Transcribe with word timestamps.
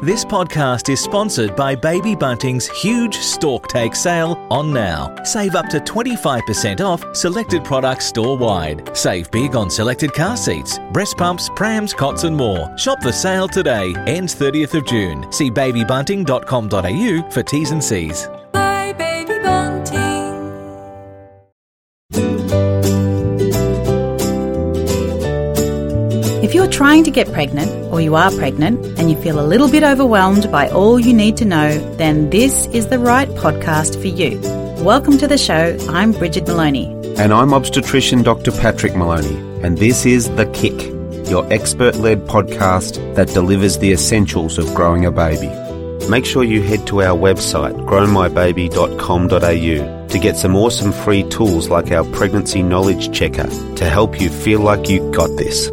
This 0.00 0.26
podcast 0.26 0.90
is 0.90 1.00
sponsored 1.00 1.56
by 1.56 1.74
Baby 1.74 2.14
Bunting's 2.14 2.66
huge 2.66 3.16
stork 3.16 3.66
Take 3.66 3.96
sale 3.96 4.36
on 4.50 4.70
now. 4.70 5.16
Save 5.24 5.54
up 5.54 5.70
to 5.70 5.80
25% 5.80 6.82
off 6.82 7.16
selected 7.16 7.64
products 7.64 8.04
store 8.04 8.36
wide. 8.36 8.94
Save 8.94 9.30
big 9.30 9.56
on 9.56 9.70
selected 9.70 10.12
car 10.12 10.36
seats, 10.36 10.78
breast 10.92 11.16
pumps, 11.16 11.48
prams, 11.56 11.94
cots, 11.94 12.24
and 12.24 12.36
more. 12.36 12.76
Shop 12.76 13.00
the 13.00 13.10
sale 13.10 13.48
today. 13.48 13.94
Ends 14.06 14.34
30th 14.34 14.74
of 14.74 14.84
June. 14.84 15.32
See 15.32 15.50
babybunting.com.au 15.50 17.30
for 17.30 17.42
T's 17.42 17.70
and 17.70 17.82
C's. 17.82 18.28
Trying 26.96 27.04
to 27.04 27.10
get 27.10 27.30
pregnant 27.30 27.70
or 27.92 28.00
you 28.00 28.14
are 28.14 28.30
pregnant 28.30 28.98
and 28.98 29.10
you 29.10 29.18
feel 29.18 29.38
a 29.38 29.44
little 29.44 29.70
bit 29.70 29.82
overwhelmed 29.82 30.50
by 30.50 30.70
all 30.70 30.98
you 30.98 31.12
need 31.12 31.36
to 31.36 31.44
know, 31.44 31.76
then 31.96 32.30
this 32.30 32.64
is 32.68 32.86
the 32.86 32.98
right 32.98 33.28
podcast 33.28 34.00
for 34.00 34.06
you. 34.06 34.40
Welcome 34.82 35.18
to 35.18 35.28
the 35.28 35.36
show. 35.36 35.76
I'm 35.90 36.12
Brigid 36.12 36.48
Moloney. 36.48 36.86
And 37.18 37.34
I'm 37.34 37.52
obstetrician 37.52 38.22
Dr. 38.22 38.50
Patrick 38.50 38.96
Moloney, 38.96 39.36
and 39.62 39.76
this 39.76 40.06
is 40.06 40.30
The 40.36 40.46
Kick, 40.46 40.84
your 41.28 41.46
expert 41.52 41.96
led 41.96 42.28
podcast 42.28 43.14
that 43.14 43.28
delivers 43.28 43.76
the 43.76 43.92
essentials 43.92 44.56
of 44.56 44.74
growing 44.74 45.04
a 45.04 45.10
baby. 45.10 45.50
Make 46.08 46.24
sure 46.24 46.44
you 46.44 46.62
head 46.62 46.86
to 46.86 47.02
our 47.02 47.14
website, 47.14 47.74
growmybaby.com.au, 47.86 50.08
to 50.08 50.18
get 50.18 50.36
some 50.38 50.56
awesome 50.56 50.92
free 50.92 51.24
tools 51.24 51.68
like 51.68 51.92
our 51.92 52.04
pregnancy 52.12 52.62
knowledge 52.62 53.14
checker 53.14 53.50
to 53.74 53.84
help 53.84 54.18
you 54.18 54.30
feel 54.30 54.60
like 54.60 54.88
you 54.88 55.12
got 55.12 55.28
this. 55.36 55.70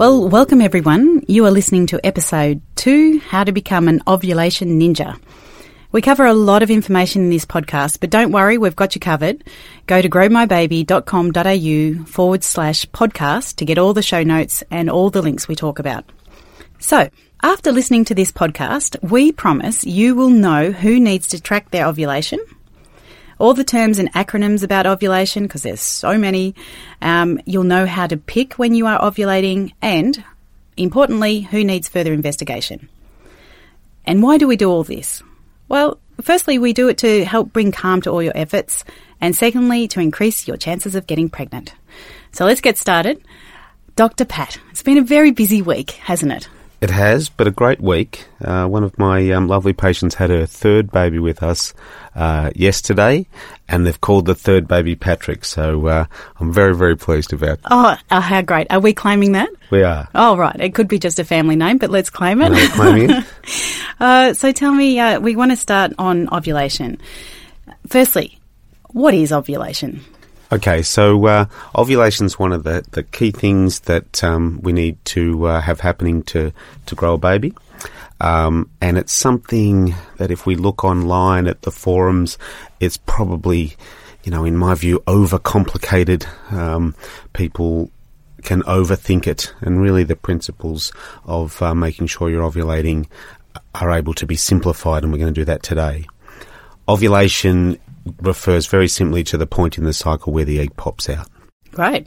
Well, 0.00 0.26
welcome 0.30 0.62
everyone. 0.62 1.24
You 1.28 1.44
are 1.44 1.50
listening 1.50 1.84
to 1.88 2.00
episode 2.02 2.62
two 2.74 3.18
How 3.18 3.44
to 3.44 3.52
Become 3.52 3.86
an 3.86 4.00
Ovulation 4.06 4.80
Ninja. 4.80 5.20
We 5.92 6.00
cover 6.00 6.24
a 6.24 6.32
lot 6.32 6.62
of 6.62 6.70
information 6.70 7.24
in 7.24 7.28
this 7.28 7.44
podcast, 7.44 8.00
but 8.00 8.08
don't 8.08 8.32
worry, 8.32 8.56
we've 8.56 8.74
got 8.74 8.94
you 8.94 9.00
covered. 9.02 9.44
Go 9.86 10.00
to 10.00 10.08
growmybaby.com.au 10.08 12.04
forward 12.06 12.42
slash 12.42 12.86
podcast 12.86 13.56
to 13.56 13.66
get 13.66 13.76
all 13.76 13.92
the 13.92 14.00
show 14.00 14.22
notes 14.22 14.64
and 14.70 14.88
all 14.88 15.10
the 15.10 15.20
links 15.20 15.48
we 15.48 15.54
talk 15.54 15.78
about. 15.78 16.06
So, 16.78 17.10
after 17.42 17.70
listening 17.70 18.06
to 18.06 18.14
this 18.14 18.32
podcast, 18.32 18.96
we 19.02 19.32
promise 19.32 19.84
you 19.84 20.14
will 20.14 20.30
know 20.30 20.72
who 20.72 20.98
needs 20.98 21.28
to 21.28 21.42
track 21.42 21.72
their 21.72 21.84
ovulation, 21.86 22.38
all 23.40 23.54
the 23.54 23.64
terms 23.64 23.98
and 23.98 24.12
acronyms 24.12 24.62
about 24.62 24.86
ovulation, 24.86 25.44
because 25.44 25.62
there's 25.62 25.80
so 25.80 26.18
many. 26.18 26.54
Um, 27.00 27.40
you'll 27.46 27.64
know 27.64 27.86
how 27.86 28.06
to 28.06 28.16
pick 28.16 28.54
when 28.54 28.74
you 28.74 28.86
are 28.86 29.00
ovulating, 29.00 29.72
and 29.80 30.22
importantly, 30.76 31.40
who 31.40 31.64
needs 31.64 31.88
further 31.88 32.12
investigation. 32.12 32.88
And 34.04 34.22
why 34.22 34.38
do 34.38 34.46
we 34.46 34.56
do 34.56 34.70
all 34.70 34.84
this? 34.84 35.22
Well, 35.68 35.98
firstly, 36.20 36.58
we 36.58 36.72
do 36.72 36.88
it 36.88 36.98
to 36.98 37.24
help 37.24 37.52
bring 37.52 37.72
calm 37.72 38.02
to 38.02 38.10
all 38.10 38.22
your 38.22 38.36
efforts, 38.36 38.84
and 39.20 39.34
secondly, 39.34 39.88
to 39.88 40.00
increase 40.00 40.46
your 40.46 40.56
chances 40.58 40.94
of 40.94 41.06
getting 41.06 41.30
pregnant. 41.30 41.74
So 42.32 42.44
let's 42.44 42.60
get 42.60 42.76
started. 42.76 43.22
Dr. 43.96 44.24
Pat, 44.24 44.58
it's 44.70 44.82
been 44.82 44.98
a 44.98 45.02
very 45.02 45.30
busy 45.30 45.62
week, 45.62 45.92
hasn't 45.92 46.32
it? 46.32 46.48
It 46.80 46.88
has, 46.88 47.28
but 47.28 47.46
a 47.46 47.50
great 47.50 47.80
week. 47.80 48.26
Uh, 48.42 48.66
one 48.66 48.84
of 48.84 48.98
my 48.98 49.30
um, 49.32 49.48
lovely 49.48 49.74
patients 49.74 50.14
had 50.14 50.30
her 50.30 50.46
third 50.46 50.90
baby 50.90 51.18
with 51.18 51.42
us 51.42 51.74
uh, 52.14 52.50
yesterday, 52.54 53.26
and 53.68 53.86
they've 53.86 54.00
called 54.00 54.24
the 54.24 54.34
third 54.34 54.66
baby 54.66 54.96
Patrick. 54.96 55.44
So 55.44 55.86
uh, 55.88 56.04
I'm 56.38 56.54
very, 56.54 56.74
very 56.74 56.96
pleased 56.96 57.34
about. 57.34 57.60
Oh, 57.70 57.96
oh, 58.10 58.20
how 58.20 58.40
great. 58.40 58.68
Are 58.70 58.80
we 58.80 58.94
claiming 58.94 59.32
that? 59.32 59.50
We 59.70 59.82
are. 59.82 60.08
Oh, 60.14 60.38
right. 60.38 60.56
It 60.58 60.74
could 60.74 60.88
be 60.88 60.98
just 60.98 61.18
a 61.18 61.24
family 61.24 61.56
name, 61.56 61.76
but 61.76 61.90
let's 61.90 62.08
claim 62.08 62.40
it. 62.40 62.70
Claiming 62.72 63.10
it. 63.10 63.24
Uh, 64.00 64.32
so 64.32 64.50
tell 64.50 64.72
me, 64.72 64.98
uh, 64.98 65.20
we 65.20 65.36
want 65.36 65.50
to 65.50 65.56
start 65.56 65.92
on 65.98 66.26
ovulation. 66.32 66.98
Firstly, 67.86 68.38
what 68.92 69.12
is 69.12 69.30
ovulation? 69.30 70.00
Okay, 70.52 70.82
so 70.82 71.24
uh, 71.26 71.44
ovulation 71.76 72.26
is 72.26 72.36
one 72.36 72.50
of 72.50 72.64
the, 72.64 72.84
the 72.90 73.04
key 73.04 73.30
things 73.30 73.80
that 73.80 74.24
um, 74.24 74.58
we 74.62 74.72
need 74.72 75.02
to 75.04 75.46
uh, 75.46 75.60
have 75.60 75.78
happening 75.78 76.24
to, 76.24 76.52
to 76.86 76.94
grow 76.96 77.14
a 77.14 77.18
baby. 77.18 77.54
Um, 78.20 78.68
and 78.80 78.98
it's 78.98 79.12
something 79.12 79.94
that 80.18 80.32
if 80.32 80.46
we 80.46 80.56
look 80.56 80.82
online 80.82 81.46
at 81.46 81.62
the 81.62 81.70
forums, 81.70 82.36
it's 82.80 82.96
probably, 82.96 83.76
you 84.24 84.32
know, 84.32 84.44
in 84.44 84.56
my 84.56 84.74
view, 84.74 85.00
overcomplicated. 85.06 86.26
Um, 86.52 86.96
people 87.32 87.92
can 88.42 88.62
overthink 88.64 89.28
it, 89.28 89.54
and 89.60 89.80
really 89.80 90.02
the 90.02 90.16
principles 90.16 90.92
of 91.26 91.62
uh, 91.62 91.76
making 91.76 92.08
sure 92.08 92.28
you're 92.28 92.50
ovulating 92.50 93.06
are 93.76 93.92
able 93.92 94.14
to 94.14 94.26
be 94.26 94.36
simplified, 94.36 95.04
and 95.04 95.12
we're 95.12 95.18
going 95.18 95.32
to 95.32 95.40
do 95.40 95.44
that 95.44 95.62
today. 95.62 96.06
Ovulation 96.88 97.78
refers 98.22 98.66
very 98.66 98.88
simply 98.88 99.24
to 99.24 99.38
the 99.38 99.46
point 99.46 99.78
in 99.78 99.84
the 99.84 99.92
cycle 99.92 100.32
where 100.32 100.44
the 100.44 100.60
egg 100.60 100.76
pops 100.76 101.08
out. 101.08 101.28
Great. 101.72 102.06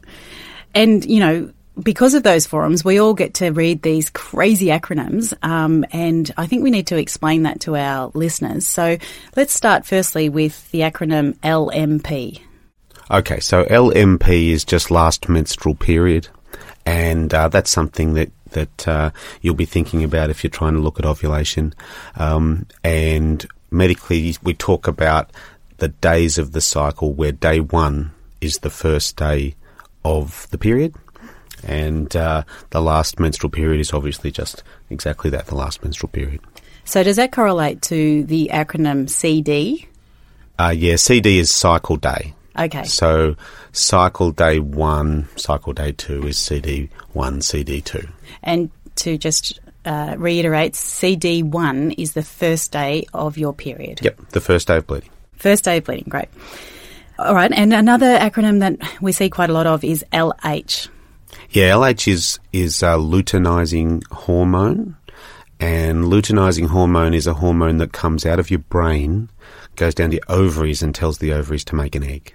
And, 0.73 1.05
you 1.05 1.19
know, 1.19 1.53
because 1.81 2.13
of 2.13 2.23
those 2.23 2.45
forums, 2.45 2.85
we 2.85 2.99
all 2.99 3.13
get 3.13 3.35
to 3.35 3.49
read 3.49 3.81
these 3.81 4.09
crazy 4.11 4.67
acronyms, 4.67 5.33
um, 5.43 5.85
and 5.91 6.31
I 6.37 6.45
think 6.45 6.63
we 6.63 6.71
need 6.71 6.87
to 6.87 6.97
explain 6.97 7.43
that 7.43 7.61
to 7.61 7.75
our 7.75 8.11
listeners. 8.13 8.67
So 8.67 8.97
let's 9.35 9.53
start 9.53 9.85
firstly 9.85 10.29
with 10.29 10.69
the 10.71 10.81
acronym 10.81 11.35
LMP. 11.39 12.41
Okay, 13.09 13.39
so 13.39 13.63
LMP 13.65 14.49
is 14.49 14.63
just 14.63 14.91
last 14.91 15.27
menstrual 15.27 15.75
period, 15.75 16.27
and 16.85 17.33
uh, 17.33 17.47
that's 17.47 17.71
something 17.71 18.13
that 18.13 18.31
that 18.51 18.87
uh, 18.87 19.09
you'll 19.41 19.55
be 19.55 19.65
thinking 19.65 20.03
about 20.03 20.29
if 20.29 20.43
you're 20.43 20.51
trying 20.51 20.73
to 20.73 20.79
look 20.79 20.99
at 20.99 21.05
ovulation. 21.05 21.73
Um, 22.15 22.67
and 22.83 23.45
medically, 23.71 24.35
we 24.43 24.53
talk 24.53 24.87
about 24.87 25.31
the 25.77 25.89
days 25.89 26.37
of 26.37 26.51
the 26.51 26.61
cycle 26.61 27.13
where 27.13 27.31
day 27.31 27.59
one 27.59 28.11
is 28.41 28.59
the 28.59 28.69
first 28.69 29.15
day 29.15 29.55
of 30.03 30.47
the 30.51 30.57
period. 30.57 30.95
And 31.65 32.13
uh, 32.15 32.43
the 32.71 32.81
last 32.81 33.19
menstrual 33.19 33.49
period 33.49 33.79
is 33.79 33.93
obviously 33.93 34.31
just 34.31 34.63
exactly 34.89 35.29
that, 35.31 35.47
the 35.47 35.55
last 35.55 35.83
menstrual 35.83 36.09
period. 36.09 36.41
So 36.83 37.03
does 37.03 37.15
that 37.15 37.31
correlate 37.31 37.81
to 37.83 38.23
the 38.25 38.49
acronym 38.53 39.09
CD? 39.09 39.87
Uh, 40.59 40.73
yeah, 40.75 40.97
CD 40.97 41.39
is 41.39 41.49
cycle 41.49 41.95
day. 41.95 42.33
Okay. 42.57 42.83
So 42.83 43.35
cycle 43.71 44.31
day 44.31 44.59
one, 44.59 45.27
cycle 45.37 45.73
day 45.73 45.93
two 45.93 46.27
is 46.27 46.37
CD 46.37 46.89
one, 47.13 47.41
CD 47.41 47.81
two. 47.81 48.07
And 48.43 48.69
to 48.97 49.17
just 49.17 49.59
uh, 49.85 50.15
reiterate, 50.17 50.73
CD1 50.73 51.95
is 51.97 52.13
the 52.13 52.23
first 52.23 52.71
day 52.71 53.05
of 53.13 53.37
your 53.37 53.53
period. 53.53 53.99
Yep, 54.01 54.29
the 54.29 54.41
first 54.41 54.67
day 54.67 54.77
of 54.77 54.87
bleeding. 54.87 55.09
First 55.43 55.65
day 55.65 55.79
of 55.79 55.83
bleeding, 55.83 56.05
great. 56.07 56.29
All 57.19 57.35
right, 57.35 57.51
and 57.51 57.73
another 57.73 58.17
acronym 58.17 58.61
that 58.61 58.77
we 59.01 59.11
see 59.11 59.29
quite 59.29 59.49
a 59.49 59.53
lot 59.53 59.67
of 59.67 59.83
is 59.83 60.05
LH. 60.13 60.87
Yeah, 61.49 61.71
LH 61.71 62.07
is 62.07 62.39
is 62.53 62.81
a 62.81 62.95
luteinizing 62.95 64.07
hormone, 64.09 64.95
and 65.59 66.05
luteinizing 66.05 66.67
hormone 66.67 67.13
is 67.13 67.27
a 67.27 67.33
hormone 67.33 67.79
that 67.79 67.91
comes 67.91 68.25
out 68.25 68.39
of 68.39 68.49
your 68.49 68.61
brain, 68.61 69.29
goes 69.75 69.93
down 69.93 70.11
to 70.11 70.15
your 70.15 70.23
ovaries, 70.29 70.81
and 70.81 70.95
tells 70.95 71.17
the 71.17 71.33
ovaries 71.33 71.65
to 71.65 71.75
make 71.75 71.93
an 71.95 72.03
egg. 72.03 72.33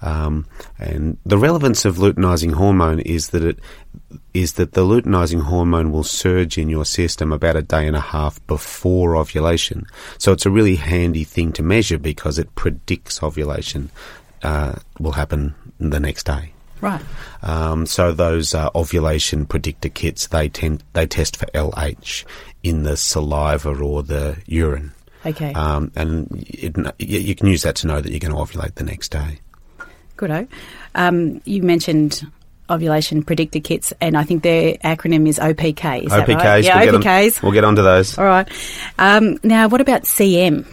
Um, 0.00 0.46
and 0.78 1.18
the 1.26 1.38
relevance 1.38 1.84
of 1.84 1.96
luteinizing 1.96 2.52
hormone 2.52 3.00
is 3.00 3.30
that 3.30 3.44
it 3.44 3.58
is 4.32 4.54
that 4.54 4.72
the 4.72 4.84
luteinizing 4.84 5.42
hormone 5.42 5.90
will 5.90 6.04
surge 6.04 6.56
in 6.56 6.68
your 6.68 6.84
system 6.84 7.32
about 7.32 7.56
a 7.56 7.62
day 7.62 7.86
and 7.86 7.96
a 7.96 8.00
half 8.00 8.44
before 8.46 9.16
ovulation. 9.16 9.86
So 10.18 10.32
it's 10.32 10.46
a 10.46 10.50
really 10.50 10.76
handy 10.76 11.24
thing 11.24 11.52
to 11.54 11.62
measure 11.62 11.98
because 11.98 12.38
it 12.38 12.54
predicts 12.54 13.22
ovulation 13.22 13.90
uh, 14.42 14.76
will 14.98 15.12
happen 15.12 15.54
the 15.80 16.00
next 16.00 16.24
day. 16.24 16.52
Right. 16.80 17.02
Um, 17.42 17.86
so 17.86 18.12
those 18.12 18.54
uh, 18.54 18.70
ovulation 18.74 19.46
predictor 19.46 19.88
kits 19.88 20.28
they 20.28 20.48
tend 20.48 20.84
they 20.92 21.06
test 21.06 21.36
for 21.36 21.46
LH 21.46 22.24
in 22.62 22.84
the 22.84 22.96
saliva 22.96 23.70
or 23.70 24.02
the 24.02 24.36
urine. 24.46 24.92
Okay. 25.26 25.52
Um, 25.52 25.90
and 25.96 26.28
it, 26.48 26.76
you 26.98 27.18
you 27.18 27.34
can 27.34 27.48
use 27.48 27.62
that 27.62 27.76
to 27.76 27.88
know 27.88 28.00
that 28.00 28.10
you're 28.10 28.20
going 28.20 28.32
to 28.32 28.38
ovulate 28.38 28.76
the 28.76 28.84
next 28.84 29.10
day. 29.10 29.40
Goodo. 30.18 30.48
Um, 30.94 31.40
you 31.44 31.62
mentioned 31.62 32.30
ovulation 32.70 33.22
predictor 33.22 33.60
kits, 33.60 33.92
and 34.00 34.16
I 34.16 34.24
think 34.24 34.42
their 34.42 34.74
acronym 34.78 35.26
is 35.26 35.38
OPK. 35.38 36.04
Is 36.04 36.10
that 36.10 36.28
OPKs. 36.28 36.44
right? 36.44 36.64
Yeah, 36.64 36.84
we'll 36.84 37.00
OPKs. 37.00 37.02
Get 37.02 37.36
on, 37.36 37.42
we'll 37.42 37.52
get 37.52 37.64
onto 37.64 37.82
those. 37.82 38.18
All 38.18 38.24
right. 38.24 38.48
Um, 38.98 39.38
now, 39.42 39.68
what 39.68 39.80
about 39.80 40.02
CM? 40.02 40.66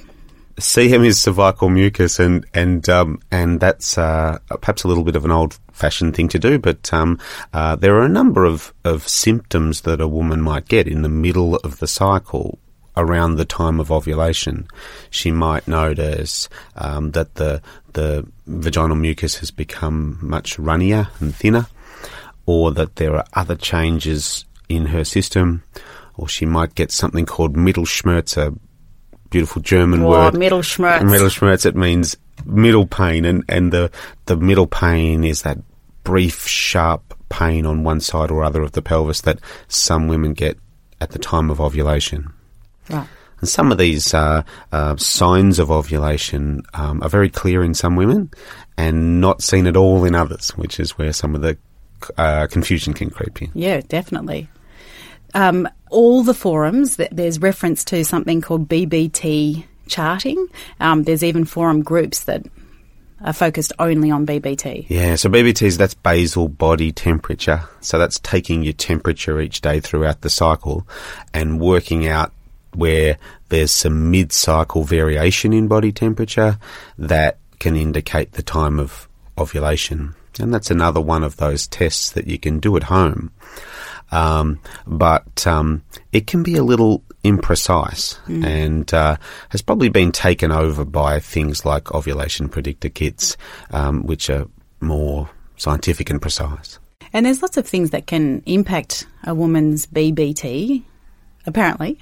CM 0.57 1.05
is 1.05 1.21
cervical 1.21 1.69
mucus, 1.69 2.19
and 2.19 2.45
and 2.53 2.87
um, 2.89 3.19
and 3.31 3.59
that's 3.59 3.97
uh, 3.97 4.37
perhaps 4.61 4.83
a 4.83 4.87
little 4.87 5.03
bit 5.03 5.15
of 5.15 5.25
an 5.25 5.31
old-fashioned 5.31 6.15
thing 6.15 6.29
to 6.29 6.39
do. 6.39 6.59
But 6.59 6.93
um, 6.93 7.19
uh, 7.53 7.75
there 7.75 7.95
are 7.95 8.05
a 8.05 8.09
number 8.09 8.45
of, 8.45 8.73
of 8.85 9.07
symptoms 9.07 9.81
that 9.81 9.99
a 9.99 10.07
woman 10.07 10.41
might 10.41 10.67
get 10.67 10.87
in 10.87 11.01
the 11.01 11.09
middle 11.09 11.57
of 11.57 11.79
the 11.79 11.87
cycle 11.87 12.59
around 12.95 13.35
the 13.35 13.45
time 13.45 13.81
of 13.81 13.91
ovulation. 13.91 14.67
She 15.09 15.29
might 15.29 15.67
notice 15.67 16.47
um, 16.77 17.11
that 17.11 17.35
the 17.35 17.61
the 17.95 18.25
vaginal 18.45 18.95
mucus 18.95 19.37
has 19.37 19.51
become 19.51 20.19
much 20.21 20.57
runnier 20.57 21.07
and 21.19 21.35
thinner, 21.35 21.67
or 22.45 22.71
that 22.71 22.95
there 22.97 23.15
are 23.15 23.25
other 23.33 23.55
changes 23.55 24.45
in 24.69 24.85
her 24.87 25.03
system, 25.03 25.63
or 26.15 26.29
she 26.29 26.45
might 26.45 26.75
get 26.75 26.91
something 26.91 27.25
called 27.25 27.55
Mittelschmerz, 27.55 28.37
a 28.37 28.53
beautiful 29.29 29.61
German 29.61 30.01
Oh, 30.03 30.09
word. 30.09 30.33
Mittelschmerz. 30.35 31.01
Mittelschmerz, 31.01 31.65
it 31.65 31.75
means 31.75 32.15
middle 32.45 32.85
pain, 32.85 33.25
and, 33.25 33.43
and 33.49 33.71
the, 33.71 33.91
the 34.25 34.37
middle 34.37 34.67
pain 34.67 35.23
is 35.23 35.41
that 35.41 35.57
brief, 36.03 36.47
sharp 36.47 37.13
pain 37.29 37.65
on 37.65 37.83
one 37.83 37.99
side 37.99 38.29
or 38.31 38.43
other 38.43 38.61
of 38.61 38.73
the 38.73 38.81
pelvis 38.81 39.21
that 39.21 39.39
some 39.67 40.07
women 40.07 40.33
get 40.33 40.57
at 41.01 41.11
the 41.11 41.19
time 41.19 41.49
of 41.49 41.59
ovulation. 41.59 42.31
Right. 42.89 43.07
And 43.45 43.49
some 43.51 43.71
of 43.71 43.77
these 43.77 44.11
uh, 44.11 44.41
uh, 44.71 44.95
signs 44.95 45.59
of 45.59 45.69
ovulation 45.69 46.63
um, 46.73 47.03
are 47.03 47.09
very 47.09 47.29
clear 47.29 47.63
in 47.63 47.75
some 47.75 47.95
women 47.95 48.31
and 48.75 49.21
not 49.21 49.43
seen 49.43 49.67
at 49.67 49.77
all 49.77 50.03
in 50.03 50.15
others, 50.15 50.49
which 50.57 50.79
is 50.79 50.97
where 50.97 51.13
some 51.13 51.35
of 51.35 51.41
the 51.41 51.55
uh, 52.17 52.47
confusion 52.47 52.95
can 52.95 53.11
creep 53.11 53.43
in. 53.43 53.51
Yeah, 53.53 53.81
definitely. 53.87 54.49
Um, 55.35 55.69
all 55.91 56.23
the 56.23 56.33
forums, 56.33 56.97
th- 56.97 57.11
there's 57.11 57.39
reference 57.39 57.83
to 57.85 58.03
something 58.03 58.41
called 58.41 58.67
BBT 58.67 59.63
charting. 59.87 60.47
Um, 60.79 61.03
there's 61.03 61.23
even 61.23 61.45
forum 61.45 61.83
groups 61.83 62.23
that 62.23 62.47
are 63.21 63.31
focused 63.31 63.73
only 63.77 64.09
on 64.09 64.25
BBT. 64.25 64.87
Yeah, 64.89 65.17
so 65.17 65.29
BBT 65.29 65.67
is 65.67 65.77
that's 65.77 65.93
basal 65.93 66.47
body 66.47 66.91
temperature. 66.91 67.61
So 67.79 67.99
that's 67.99 68.17
taking 68.21 68.63
your 68.63 68.73
temperature 68.73 69.39
each 69.39 69.61
day 69.61 69.81
throughout 69.81 70.21
the 70.21 70.31
cycle 70.31 70.87
and 71.31 71.61
working 71.61 72.07
out 72.07 72.31
where 72.75 73.17
there's 73.49 73.71
some 73.71 74.11
mid 74.11 74.31
cycle 74.31 74.83
variation 74.83 75.53
in 75.53 75.67
body 75.67 75.91
temperature 75.91 76.57
that 76.97 77.37
can 77.59 77.75
indicate 77.75 78.33
the 78.33 78.43
time 78.43 78.79
of 78.79 79.07
ovulation. 79.37 80.15
And 80.39 80.53
that's 80.53 80.71
another 80.71 81.01
one 81.01 81.23
of 81.23 81.37
those 81.37 81.67
tests 81.67 82.11
that 82.11 82.27
you 82.27 82.37
can 82.37 82.59
do 82.59 82.75
at 82.75 82.83
home. 82.83 83.31
Um, 84.11 84.59
but 84.85 85.47
um, 85.47 85.83
it 86.11 86.27
can 86.27 86.43
be 86.43 86.55
a 86.55 86.63
little 86.63 87.03
imprecise 87.23 88.19
and 88.45 88.93
uh, 88.93 89.17
has 89.49 89.61
probably 89.61 89.89
been 89.89 90.11
taken 90.11 90.51
over 90.51 90.85
by 90.85 91.19
things 91.19 91.65
like 91.65 91.93
ovulation 91.93 92.49
predictor 92.49 92.89
kits, 92.89 93.35
um, 93.71 94.03
which 94.03 94.29
are 94.29 94.47
more 94.79 95.29
scientific 95.57 96.09
and 96.09 96.21
precise. 96.21 96.79
And 97.13 97.25
there's 97.25 97.41
lots 97.41 97.57
of 97.57 97.67
things 97.67 97.91
that 97.91 98.07
can 98.07 98.43
impact 98.45 99.07
a 99.23 99.33
woman's 99.33 99.85
BBT, 99.87 100.83
apparently. 101.45 101.99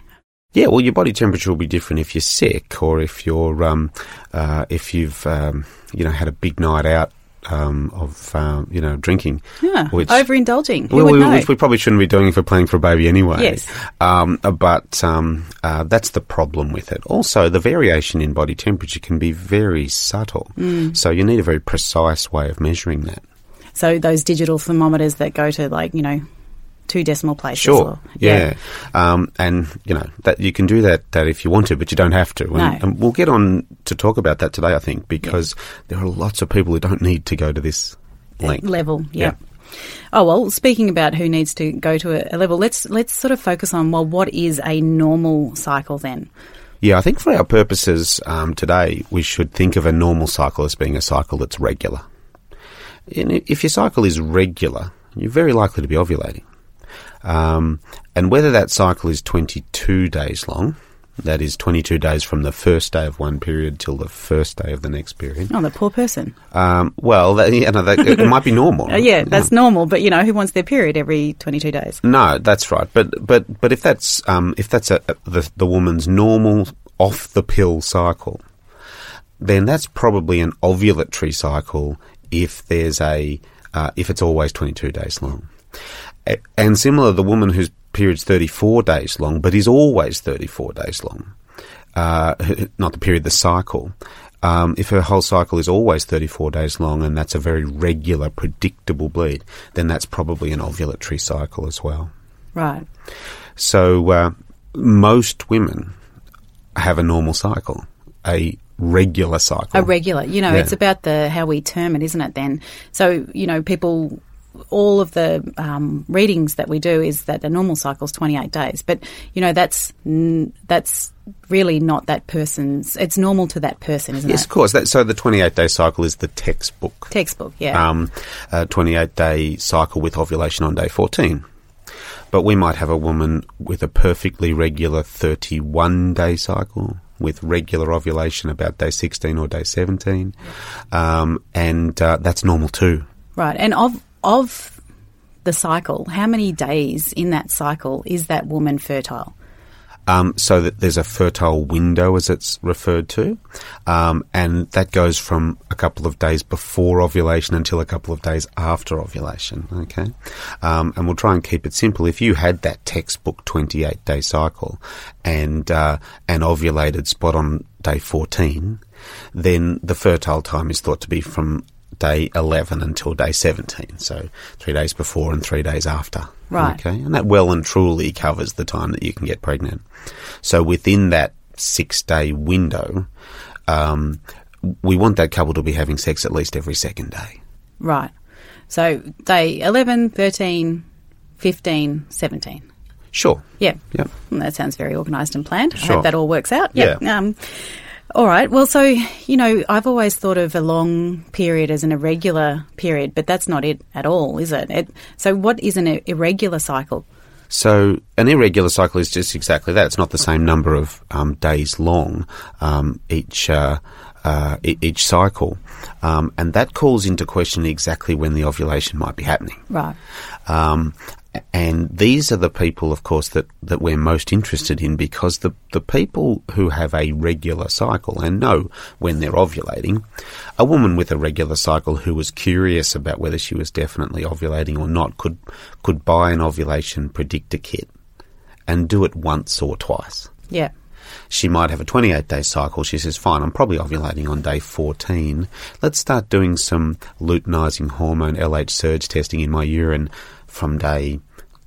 Yeah, 0.53 0.67
well, 0.67 0.81
your 0.81 0.93
body 0.93 1.13
temperature 1.13 1.49
will 1.49 1.57
be 1.57 1.67
different 1.67 1.99
if 1.99 2.13
you're 2.13 2.21
sick 2.21 2.81
or 2.81 3.01
if 3.01 3.25
you're 3.25 3.63
um, 3.63 3.91
uh, 4.33 4.65
if 4.69 4.93
you've 4.93 5.25
um, 5.25 5.65
you 5.93 6.03
know 6.03 6.11
had 6.11 6.27
a 6.27 6.31
big 6.31 6.59
night 6.59 6.85
out 6.85 7.11
um, 7.47 7.91
of 7.93 8.35
um, 8.35 8.67
you 8.71 8.81
know 8.81 8.95
drinking. 8.97 9.41
Yeah, 9.61 9.89
which 9.89 10.09
overindulging. 10.09 10.89
Who 10.89 10.97
well, 10.97 11.11
we, 11.11 11.25
which 11.25 11.47
we 11.47 11.55
probably 11.55 11.77
shouldn't 11.77 11.99
be 11.99 12.07
doing 12.07 12.27
if 12.27 12.37
we're 12.37 12.43
planning 12.43 12.67
for 12.67 12.77
a 12.77 12.79
baby 12.79 13.07
anyway. 13.07 13.41
Yes. 13.41 13.67
Um, 13.99 14.39
uh, 14.43 14.51
but 14.51 15.03
um, 15.03 15.45
uh, 15.63 15.83
that's 15.83 16.11
the 16.11 16.21
problem 16.21 16.71
with 16.71 16.91
it. 16.91 17.03
Also, 17.07 17.49
the 17.49 17.59
variation 17.59 18.21
in 18.21 18.33
body 18.33 18.55
temperature 18.55 18.99
can 18.99 19.19
be 19.19 19.31
very 19.31 19.87
subtle. 19.87 20.51
Mm. 20.57 20.95
So 20.95 21.09
you 21.09 21.23
need 21.23 21.39
a 21.39 21.43
very 21.43 21.59
precise 21.59 22.31
way 22.31 22.49
of 22.49 22.59
measuring 22.59 23.01
that. 23.01 23.23
so 23.73 23.99
those 23.99 24.23
digital 24.23 24.59
thermometers 24.59 25.15
that 25.15 25.33
go 25.33 25.51
to 25.51 25.69
like 25.69 25.93
you 25.93 26.01
know 26.01 26.21
two 26.87 27.03
decimal 27.03 27.35
places. 27.35 27.61
Sure. 27.61 27.83
or- 27.91 27.99
yeah. 28.17 28.53
Um, 28.93 29.31
and 29.39 29.67
you 29.85 29.93
know 29.93 30.05
that 30.23 30.39
you 30.39 30.51
can 30.51 30.65
do 30.65 30.81
that, 30.83 31.09
that 31.11 31.27
if 31.27 31.43
you 31.45 31.51
want 31.51 31.67
to, 31.67 31.75
but 31.77 31.91
you 31.91 31.95
don't 31.95 32.11
have 32.11 32.33
to. 32.35 32.43
And, 32.45 32.57
No. 32.57 32.77
and 32.81 32.99
we'll 32.99 33.11
get 33.11 33.29
on 33.29 33.65
to 33.85 33.95
talk 33.95 34.17
about 34.17 34.39
that 34.39 34.53
today, 34.53 34.75
I 34.75 34.79
think, 34.79 35.07
because 35.07 35.55
there 35.87 35.97
are 35.99 36.07
lots 36.07 36.41
of 36.41 36.49
people 36.49 36.73
who 36.73 36.79
don't 36.79 37.01
need 37.01 37.25
to 37.27 37.35
go 37.35 37.51
to 37.51 37.61
this 37.61 37.95
length. 38.39 38.65
level. 38.65 39.05
Yeah. 39.11 39.25
Yeah. 39.25 39.33
Oh 40.11 40.23
well, 40.23 40.51
speaking 40.51 40.87
about 40.89 41.15
who 41.15 41.27
needs 41.27 41.55
to 41.55 41.71
go 41.71 41.97
to 41.97 42.11
a, 42.31 42.35
a 42.35 42.37
level, 42.37 42.57
let's 42.59 42.87
let's 42.89 43.13
sort 43.13 43.31
of 43.31 43.39
focus 43.39 43.73
on 43.73 43.89
well, 43.91 44.05
what 44.05 44.29
is 44.29 44.61
a 44.63 44.81
normal 44.81 45.55
cycle 45.55 45.97
then? 45.97 46.29
Yeah, 46.81 46.97
I 46.97 47.01
think 47.01 47.19
for 47.19 47.33
our 47.33 47.45
purposes 47.45 48.19
um, 48.25 48.53
today, 48.53 49.03
we 49.09 49.21
should 49.23 49.51
think 49.53 49.77
of 49.77 49.85
a 49.85 49.91
normal 49.91 50.27
cycle 50.27 50.65
as 50.65 50.75
being 50.75 50.97
a 50.97 51.01
cycle 51.01 51.37
that's 51.37 51.59
regular. 51.59 52.01
And 53.15 53.31
if 53.47 53.63
your 53.63 53.69
cycle 53.69 54.05
is 54.05 54.19
regular, 54.19 54.91
you're 55.15 55.31
very 55.31 55.53
likely 55.53 55.81
to 55.81 55.87
be 55.87 55.95
ovulating. 55.95 56.43
Um, 57.23 57.79
and 58.15 58.29
whether 58.29 58.51
that 58.51 58.69
cycle 58.69 59.09
is 59.09 59.21
22 59.21 60.09
days 60.09 60.47
long, 60.47 60.75
that 61.19 61.41
is 61.41 61.55
22 61.57 61.99
days 61.99 62.23
from 62.23 62.41
the 62.41 62.51
first 62.51 62.91
day 62.91 63.05
of 63.05 63.19
one 63.19 63.39
period 63.39 63.79
till 63.79 63.97
the 63.97 64.09
first 64.09 64.57
day 64.57 64.73
of 64.73 64.81
the 64.81 64.89
next 64.89 65.13
period. 65.13 65.51
Oh, 65.53 65.61
the 65.61 65.69
poor 65.69 65.91
person. 65.91 66.33
Um, 66.53 66.93
well, 66.97 67.35
that, 67.35 67.53
yeah, 67.53 67.69
no, 67.69 67.83
that, 67.83 67.99
it 67.99 68.27
might 68.27 68.43
be 68.43 68.51
normal. 68.51 68.87
Oh, 68.91 68.95
yeah, 68.97 69.23
that's 69.23 69.51
normal, 69.51 69.85
but 69.85 70.01
you 70.01 70.09
know, 70.09 70.23
who 70.23 70.33
wants 70.33 70.53
their 70.53 70.63
period 70.63 70.97
every 70.97 71.33
twenty-two 71.33 71.71
days? 71.71 72.01
No, 72.03 72.39
that's 72.39 72.71
right. 72.71 72.87
But 72.93 73.13
but 73.25 73.61
but 73.61 73.71
if 73.71 73.81
that's 73.81 74.27
um, 74.27 74.55
if 74.57 74.67
that's 74.69 74.89
a, 74.89 75.01
the 75.25 75.49
the 75.55 75.67
woman's 75.67 76.07
normal 76.07 76.67
off 76.97 77.27
the 77.33 77.43
pill 77.43 77.81
cycle, 77.81 78.41
then 79.39 79.65
that's 79.65 79.85
probably 79.85 80.39
an 80.41 80.53
ovulatory 80.63 81.33
cycle. 81.33 81.97
If 82.31 82.65
there's 82.65 82.99
a 82.99 83.39
uh, 83.75 83.91
if 83.95 84.09
it's 84.09 84.21
always 84.23 84.51
22 84.51 84.91
days 84.91 85.21
long, 85.21 85.47
A- 85.73 85.77
and 86.57 86.77
similar, 86.77 87.11
the 87.11 87.23
woman 87.23 87.49
whose 87.49 87.69
period's 87.93 88.23
34 88.23 88.83
days 88.83 89.19
long, 89.19 89.41
but 89.41 89.53
is 89.53 89.67
always 89.67 90.19
34 90.21 90.73
days 90.73 91.03
long, 91.03 91.33
uh, 91.95 92.35
not 92.77 92.93
the 92.93 92.99
period, 92.99 93.23
the 93.23 93.29
cycle. 93.31 93.93
Um, 94.41 94.75
if 94.77 94.89
her 94.89 95.01
whole 95.01 95.21
cycle 95.21 95.57
is 95.57 95.69
always 95.69 96.03
34 96.03 96.51
days 96.51 96.79
long 96.79 97.01
and 97.03 97.17
that's 97.17 97.33
a 97.33 97.39
very 97.39 97.63
regular, 97.63 98.29
predictable 98.29 99.07
bleed, 99.07 99.43
then 99.75 99.87
that's 99.87 100.05
probably 100.05 100.51
an 100.51 100.59
ovulatory 100.59 101.19
cycle 101.19 101.65
as 101.65 101.81
well. 101.81 102.11
Right. 102.53 102.85
So 103.55 104.09
uh, 104.11 104.31
most 104.75 105.49
women 105.49 105.93
have 106.75 106.99
a 106.99 107.03
normal 107.03 107.33
cycle, 107.33 107.85
a 108.27 108.57
regular 108.77 109.39
cycle. 109.39 109.69
A 109.73 109.81
regular. 109.83 110.23
You 110.25 110.41
know, 110.41 110.51
Yeah. 110.53 110.59
it's 110.61 110.73
about 110.73 111.03
the 111.03 111.29
how 111.29 111.45
we 111.45 111.61
term 111.61 111.95
it, 111.95 112.03
isn't 112.03 112.19
it? 112.19 112.35
Then, 112.35 112.61
so 112.91 113.25
you 113.33 113.47
know, 113.47 113.61
people. 113.61 114.19
All 114.69 115.01
of 115.01 115.11
the 115.11 115.53
um, 115.57 116.05
readings 116.07 116.55
that 116.55 116.67
we 116.67 116.79
do 116.79 117.01
is 117.01 117.23
that 117.25 117.43
a 117.43 117.49
normal 117.49 117.75
cycle 117.75 118.05
is 118.05 118.11
28 118.11 118.51
days, 118.51 118.81
but 118.81 118.99
you 119.33 119.41
know 119.41 119.53
that's 119.53 119.93
n- 120.05 120.53
that's 120.67 121.11
really 121.49 121.79
not 121.79 122.05
that 122.07 122.27
person's. 122.27 122.95
It's 122.97 123.17
normal 123.17 123.47
to 123.47 123.59
that 123.61 123.79
person, 123.79 124.15
isn't 124.15 124.29
Yes, 124.29 124.41
it? 124.41 124.41
Yes, 124.41 124.45
of 124.45 124.49
course. 124.49 124.71
That, 124.73 124.87
so 124.87 125.03
the 125.03 125.13
28 125.13 125.55
day 125.55 125.67
cycle 125.67 126.03
is 126.03 126.17
the 126.17 126.27
textbook. 126.27 127.09
Textbook, 127.09 127.53
yeah. 127.59 127.89
Um, 127.89 128.11
a 128.51 128.65
28 128.65 129.15
day 129.15 129.55
cycle 129.57 130.01
with 130.01 130.17
ovulation 130.17 130.65
on 130.65 130.75
day 130.75 130.87
14. 130.87 131.43
But 132.31 132.41
we 132.41 132.55
might 132.55 132.75
have 132.75 132.89
a 132.89 132.97
woman 132.97 133.45
with 133.59 133.83
a 133.83 133.87
perfectly 133.87 134.53
regular 134.53 135.03
31 135.03 136.13
day 136.15 136.35
cycle 136.35 136.97
with 137.19 137.41
regular 137.43 137.93
ovulation 137.93 138.49
about 138.49 138.77
day 138.79 138.89
16 138.89 139.37
or 139.37 139.47
day 139.47 139.63
17. 139.63 140.33
Um, 140.91 141.43
and 141.53 141.99
uh, 142.01 142.17
that's 142.17 142.43
normal 142.43 142.69
too. 142.69 143.05
Right. 143.35 143.55
And 143.57 143.73
of 143.73 144.03
of 144.23 144.81
the 145.43 145.53
cycle, 145.53 146.05
how 146.05 146.27
many 146.27 146.51
days 146.51 147.11
in 147.13 147.31
that 147.31 147.51
cycle 147.51 148.03
is 148.05 148.27
that 148.27 148.47
woman 148.47 148.77
fertile? 148.77 149.35
Um, 150.05 150.33
so 150.37 150.61
that 150.61 150.81
there's 150.81 150.97
a 150.97 151.03
fertile 151.03 151.63
window, 151.63 152.17
as 152.17 152.29
it's 152.29 152.59
referred 152.61 153.07
to, 153.09 153.37
um, 153.87 154.25
and 154.33 154.69
that 154.71 154.91
goes 154.91 155.17
from 155.17 155.57
a 155.71 155.75
couple 155.75 156.05
of 156.05 156.19
days 156.19 156.43
before 156.43 157.01
ovulation 157.01 157.55
until 157.55 157.79
a 157.79 157.85
couple 157.85 158.13
of 158.13 158.21
days 158.21 158.45
after 158.57 158.99
ovulation. 158.99 159.65
Okay, 159.71 160.07
um, 160.61 160.91
and 160.97 161.05
we'll 161.05 161.15
try 161.15 161.33
and 161.33 161.41
keep 161.41 161.65
it 161.65 161.73
simple. 161.73 162.05
If 162.05 162.19
you 162.19 162.33
had 162.33 162.63
that 162.63 162.85
textbook 162.85 163.45
28 163.45 164.03
day 164.03 164.19
cycle 164.19 164.77
and 165.23 165.71
uh, 165.71 165.99
and 166.27 166.43
ovulated 166.43 167.07
spot 167.07 167.33
on 167.33 167.63
day 167.81 167.97
14, 167.97 168.79
then 169.33 169.79
the 169.81 169.95
fertile 169.95 170.41
time 170.41 170.69
is 170.69 170.81
thought 170.81 170.99
to 170.99 171.09
be 171.09 171.21
from 171.21 171.65
day 171.99 172.29
11 172.35 172.81
until 172.81 173.13
day 173.13 173.31
17. 173.31 173.97
So 173.99 174.29
three 174.59 174.73
days 174.73 174.93
before 174.93 175.33
and 175.33 175.41
three 175.43 175.63
days 175.63 175.85
after. 175.87 176.27
Right. 176.49 176.73
Okay. 176.79 176.95
And 177.01 177.15
that 177.15 177.25
well 177.25 177.51
and 177.51 177.63
truly 177.65 178.11
covers 178.11 178.53
the 178.53 178.65
time 178.65 178.91
that 178.91 179.03
you 179.03 179.13
can 179.13 179.25
get 179.25 179.41
pregnant. 179.41 179.81
So 180.41 180.61
within 180.63 181.09
that 181.11 181.33
six 181.57 182.01
day 182.01 182.31
window, 182.31 183.07
um, 183.67 184.19
we 184.81 184.95
want 184.95 185.17
that 185.17 185.31
couple 185.31 185.53
to 185.55 185.63
be 185.63 185.73
having 185.73 185.97
sex 185.97 186.25
at 186.25 186.31
least 186.31 186.55
every 186.55 186.75
second 186.75 187.11
day. 187.11 187.41
Right. 187.79 188.11
So 188.67 188.99
day 189.23 189.59
11, 189.59 190.11
13, 190.11 190.83
15, 191.37 192.05
17. 192.09 192.71
Sure. 193.11 193.43
Yeah. 193.59 193.75
Yep. 193.91 194.09
That 194.31 194.53
sounds 194.55 194.75
very 194.75 194.95
organised 194.95 195.35
and 195.35 195.45
planned. 195.45 195.73
I 195.75 195.77
Sure. 195.77 195.95
hope 195.97 196.03
that 196.03 196.15
all 196.15 196.27
works 196.27 196.51
out. 196.51 196.71
Yeah. 196.73 196.97
Um, 197.01 197.35
all 198.15 198.27
right. 198.27 198.49
Well, 198.49 198.65
so, 198.65 198.81
you 198.81 199.37
know, 199.37 199.63
I've 199.69 199.87
always 199.87 200.15
thought 200.15 200.37
of 200.37 200.55
a 200.55 200.61
long 200.61 201.23
period 201.31 201.71
as 201.71 201.83
an 201.83 201.91
irregular 201.91 202.65
period, 202.77 203.15
but 203.15 203.27
that's 203.27 203.47
not 203.47 203.65
it 203.65 203.81
at 203.93 204.05
all, 204.05 204.37
is 204.37 204.51
it? 204.51 204.69
it 204.69 204.89
so, 205.17 205.35
what 205.35 205.59
is 205.59 205.77
an 205.77 205.87
irregular 206.05 206.59
cycle? 206.59 207.05
So 207.49 207.99
an 208.17 208.27
irregular 208.27 208.69
cycle 208.69 208.99
is 208.99 209.11
just 209.11 209.35
exactly 209.35 209.73
that. 209.73 209.85
It's 209.85 209.97
not 209.97 210.09
the 210.09 210.17
same 210.17 210.43
number 210.43 210.73
of 210.73 211.03
um, 211.11 211.35
days 211.35 211.79
long 211.79 212.27
um, 212.61 212.99
each 213.09 213.47
uh, 213.47 213.77
uh, 214.23 214.57
each 214.63 215.05
cycle, 215.05 215.59
um, 216.01 216.33
and 216.37 216.53
that 216.53 216.73
calls 216.73 217.05
into 217.05 217.27
question 217.27 217.63
exactly 217.65 218.15
when 218.15 218.33
the 218.33 218.43
ovulation 218.43 218.97
might 218.97 219.15
be 219.15 219.23
happening. 219.23 219.61
Right. 219.69 219.95
Um, 220.47 220.95
And 221.51 221.89
these 221.95 222.31
are 222.31 222.37
the 222.37 222.49
people, 222.49 222.91
of 222.91 223.03
course, 223.03 223.29
that, 223.29 223.47
that 223.63 223.81
we're 223.81 223.97
most 223.97 224.31
interested 224.31 224.81
in 224.81 224.95
because 224.95 225.39
the, 225.39 225.51
the 225.71 225.81
people 225.81 226.43
who 226.51 226.69
have 226.69 226.93
a 226.93 227.11
regular 227.11 227.69
cycle 227.69 228.21
and 228.21 228.39
know 228.39 228.69
when 228.99 229.19
they're 229.19 229.31
ovulating, 229.31 230.03
a 230.59 230.65
woman 230.65 230.95
with 230.95 231.11
a 231.11 231.17
regular 231.17 231.55
cycle 231.55 231.95
who 231.95 232.13
was 232.13 232.29
curious 232.29 232.93
about 232.93 233.19
whether 233.19 233.39
she 233.39 233.55
was 233.55 233.71
definitely 233.71 234.23
ovulating 234.23 234.77
or 234.77 234.87
not 234.87 235.17
could, 235.17 235.37
could 235.81 236.05
buy 236.05 236.31
an 236.31 236.41
ovulation 236.41 237.09
predictor 237.09 237.57
kit 237.57 237.89
and 238.67 238.87
do 238.87 239.03
it 239.03 239.15
once 239.15 239.61
or 239.61 239.75
twice. 239.77 240.29
Yeah. 240.49 240.69
She 241.29 241.47
might 241.47 241.69
have 241.69 241.81
a 241.81 241.85
28 241.85 242.27
day 242.27 242.41
cycle. 242.41 242.83
She 242.83 242.97
says, 242.97 243.17
fine, 243.17 243.41
I'm 243.41 243.51
probably 243.51 243.77
ovulating 243.77 244.29
on 244.29 244.41
day 244.41 244.59
14. 244.59 245.47
Let's 245.81 245.99
start 245.99 246.29
doing 246.29 246.57
some 246.57 246.95
luteinizing 247.19 247.89
hormone 247.91 248.35
LH 248.35 248.69
surge 248.69 249.07
testing 249.07 249.39
in 249.39 249.51
my 249.51 249.63
urine 249.63 250.09
from 250.47 250.77
day 250.77 251.19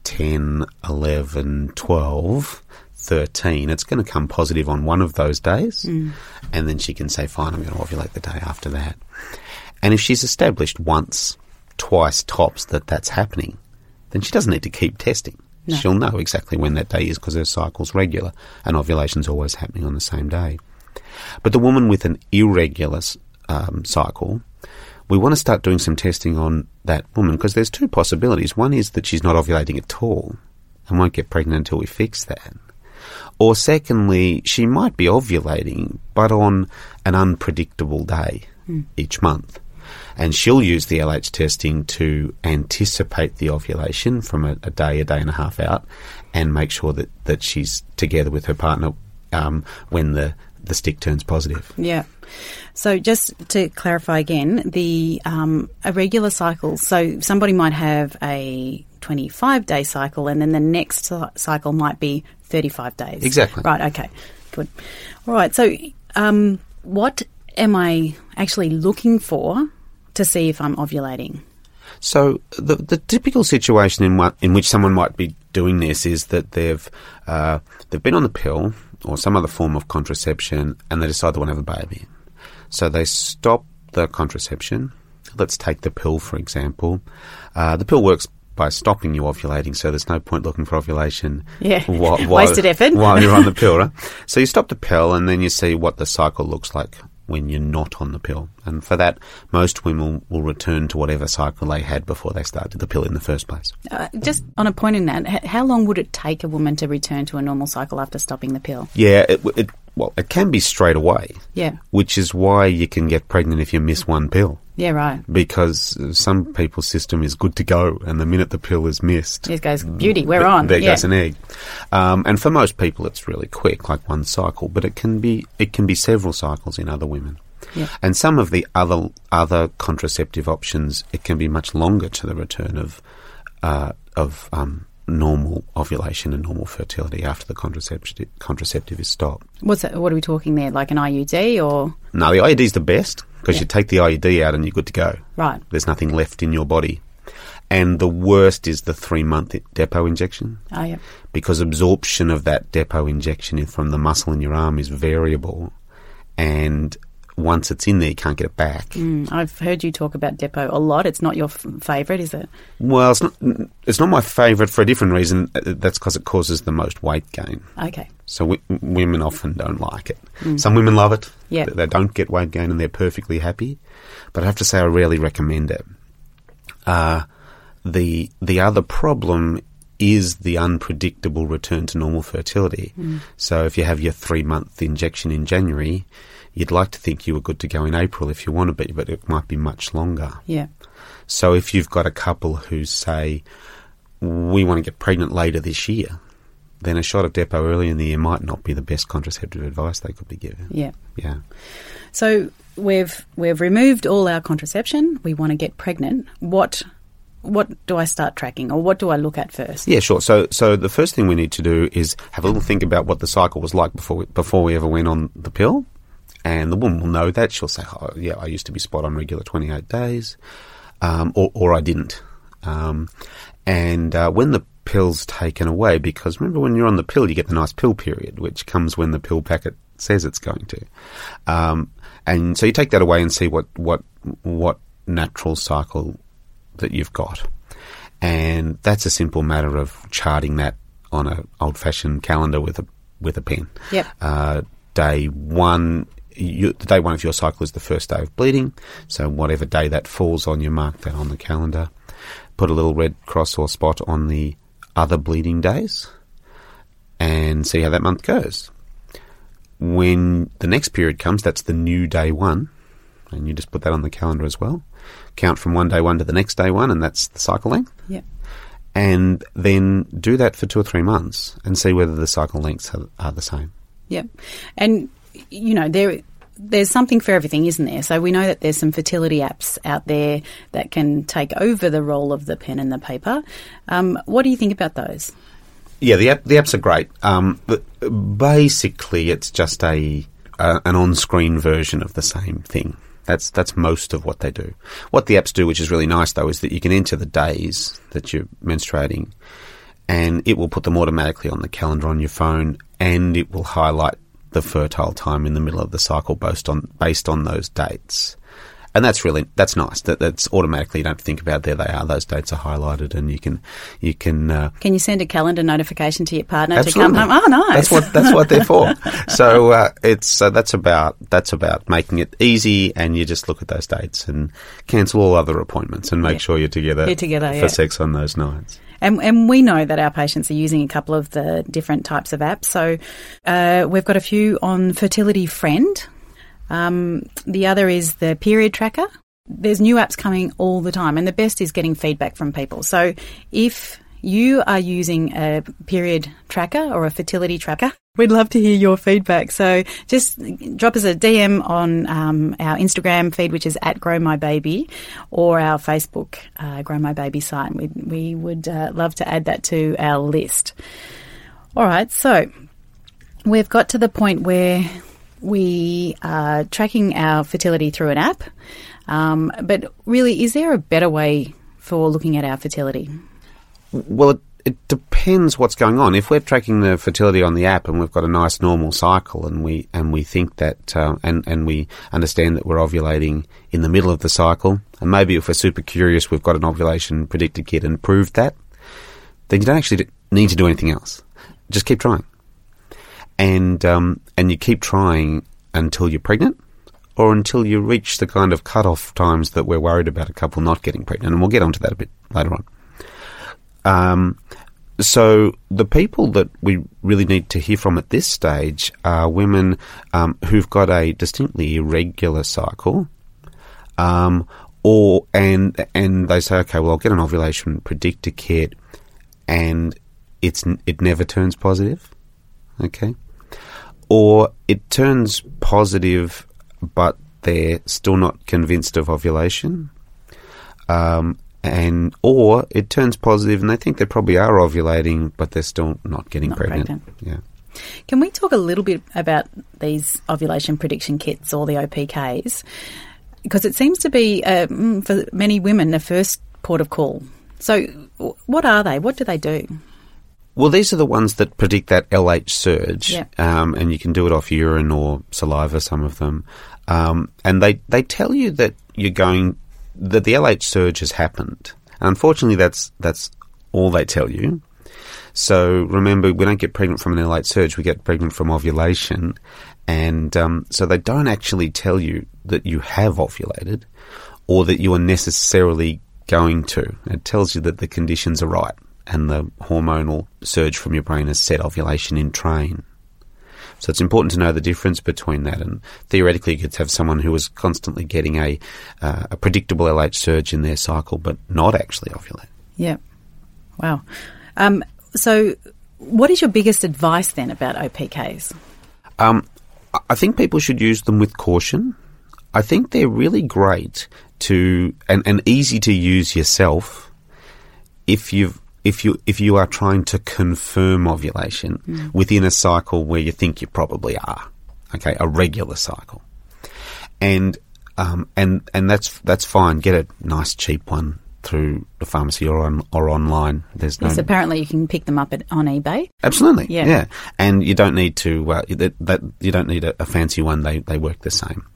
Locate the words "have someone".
486.77-487.19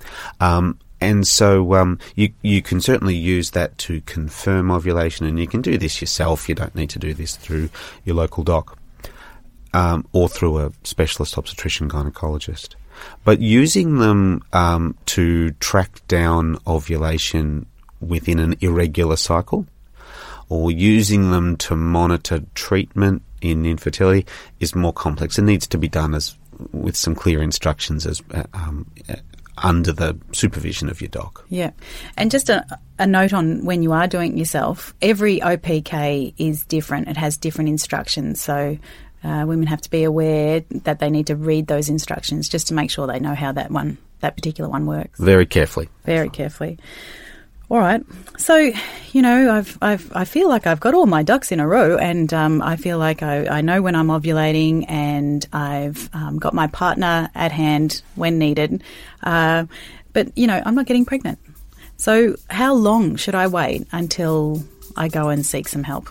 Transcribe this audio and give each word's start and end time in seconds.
Um, 0.41 0.79
and 1.01 1.27
so 1.27 1.75
um, 1.75 1.99
you 2.15 2.33
you 2.43 2.63
can 2.63 2.81
certainly 2.81 3.17
use 3.17 3.51
that 3.51 3.77
to 3.79 4.01
confirm 4.03 4.71
ovulation, 4.71 5.27
and 5.27 5.39
you 5.39 5.47
can 5.47 5.63
do 5.63 5.79
this 5.79 6.01
yourself. 6.01 6.49
You 6.49 6.55
don't 6.55 6.75
need 6.75 6.91
to 6.91 6.99
do 6.99 7.15
this 7.15 7.37
through 7.37 7.71
your 8.05 8.17
local 8.17 8.45
doc 8.45 8.79
um, 9.73 10.07
or 10.13 10.29
through 10.29 10.59
a 10.59 10.73
specialist 10.85 11.39
obstetrician 11.39 11.89
gynecologist. 11.89 12.75
But 13.25 13.41
using 13.41 13.99
them 13.99 14.43
um, 14.53 14.97
to 15.07 15.53
track 15.53 16.07
down 16.07 16.59
ovulation 16.67 17.67
within 18.01 18.39
an 18.39 18.57
irregular 18.61 19.17
cycle, 19.17 19.67
or 20.49 20.71
using 20.71 21.31
them 21.31 21.57
to 21.57 21.77
monitor 21.77 22.43
treatment 22.55 23.23
in 23.41 23.65
infertility 23.65 24.27
is 24.59 24.75
more 24.75 24.93
complex. 24.93 25.39
It 25.39 25.43
needs 25.43 25.67
to 25.69 25.79
be 25.79 25.89
done 25.89 26.15
as 26.15 26.37
with 26.73 26.97
some 26.97 27.15
clear 27.15 27.43
instructions 27.43 28.07
as 28.07 28.23
uh, 28.35 28.43
um, 28.53 28.87
under 29.63 29.93
the 29.93 30.19
supervision 30.33 30.89
of 30.89 31.01
your 31.01 31.09
doc. 31.09 31.45
Yeah. 31.49 31.71
And 32.17 32.31
just 32.31 32.49
a, 32.49 32.65
a 32.99 33.07
note 33.07 33.33
on 33.33 33.65
when 33.65 33.83
you 33.83 33.93
are 33.93 34.07
doing 34.07 34.33
it 34.33 34.39
yourself, 34.39 34.95
every 35.01 35.41
OPK 35.41 36.35
is 36.39 36.65
different. 36.65 37.09
It 37.09 37.17
has 37.17 37.37
different 37.37 37.69
instructions. 37.69 38.41
So 38.41 38.79
uh, 39.23 39.45
women 39.47 39.67
have 39.67 39.83
to 39.83 39.91
be 39.91 40.05
aware 40.05 40.61
that 40.71 40.99
they 40.99 41.11
need 41.11 41.27
to 41.29 41.37
read 41.37 41.67
those 41.67 41.89
instructions 41.89 42.49
just 42.49 42.69
to 42.69 42.75
make 42.75 42.91
sure 42.91 43.07
they 43.07 43.21
know 43.21 43.35
how 43.35 43.53
that 43.53 43.71
one, 43.71 43.99
that 44.21 44.35
particular 44.35 44.71
one 44.71 44.87
works. 44.87 45.19
Very 45.19 45.47
carefully. 45.47 45.89
Very 46.05 46.31
carefully. 46.31 46.79
All 47.71 47.79
right. 47.79 48.03
So, 48.37 48.73
you 49.13 49.23
know, 49.23 49.55
I've, 49.55 49.79
I've, 49.81 50.11
I 50.13 50.25
feel 50.25 50.49
like 50.49 50.67
I've 50.67 50.81
got 50.81 50.93
all 50.93 51.07
my 51.07 51.23
ducks 51.23 51.53
in 51.53 51.61
a 51.61 51.69
row, 51.69 51.97
and 51.97 52.33
um, 52.35 52.61
I 52.63 52.75
feel 52.75 52.99
like 52.99 53.23
I, 53.23 53.47
I 53.47 53.61
know 53.61 53.81
when 53.81 53.95
I'm 53.95 54.09
ovulating, 54.09 54.85
and 54.89 55.47
I've 55.53 56.11
um, 56.13 56.41
got 56.41 56.53
my 56.53 56.67
partner 56.67 57.31
at 57.37 57.53
hand 57.53 58.03
when 58.17 58.39
needed. 58.39 58.83
Uh, 59.23 59.67
but, 60.13 60.37
you 60.37 60.49
know, 60.49 60.61
I'm 60.67 60.75
not 60.75 60.87
getting 60.87 61.05
pregnant. 61.05 61.39
So, 61.97 62.35
how 62.49 62.75
long 62.75 63.15
should 63.15 63.37
I 63.37 63.47
wait 63.47 63.87
until 63.93 64.65
I 64.97 65.07
go 65.07 65.29
and 65.29 65.47
seek 65.47 65.69
some 65.69 65.85
help? 65.85 66.09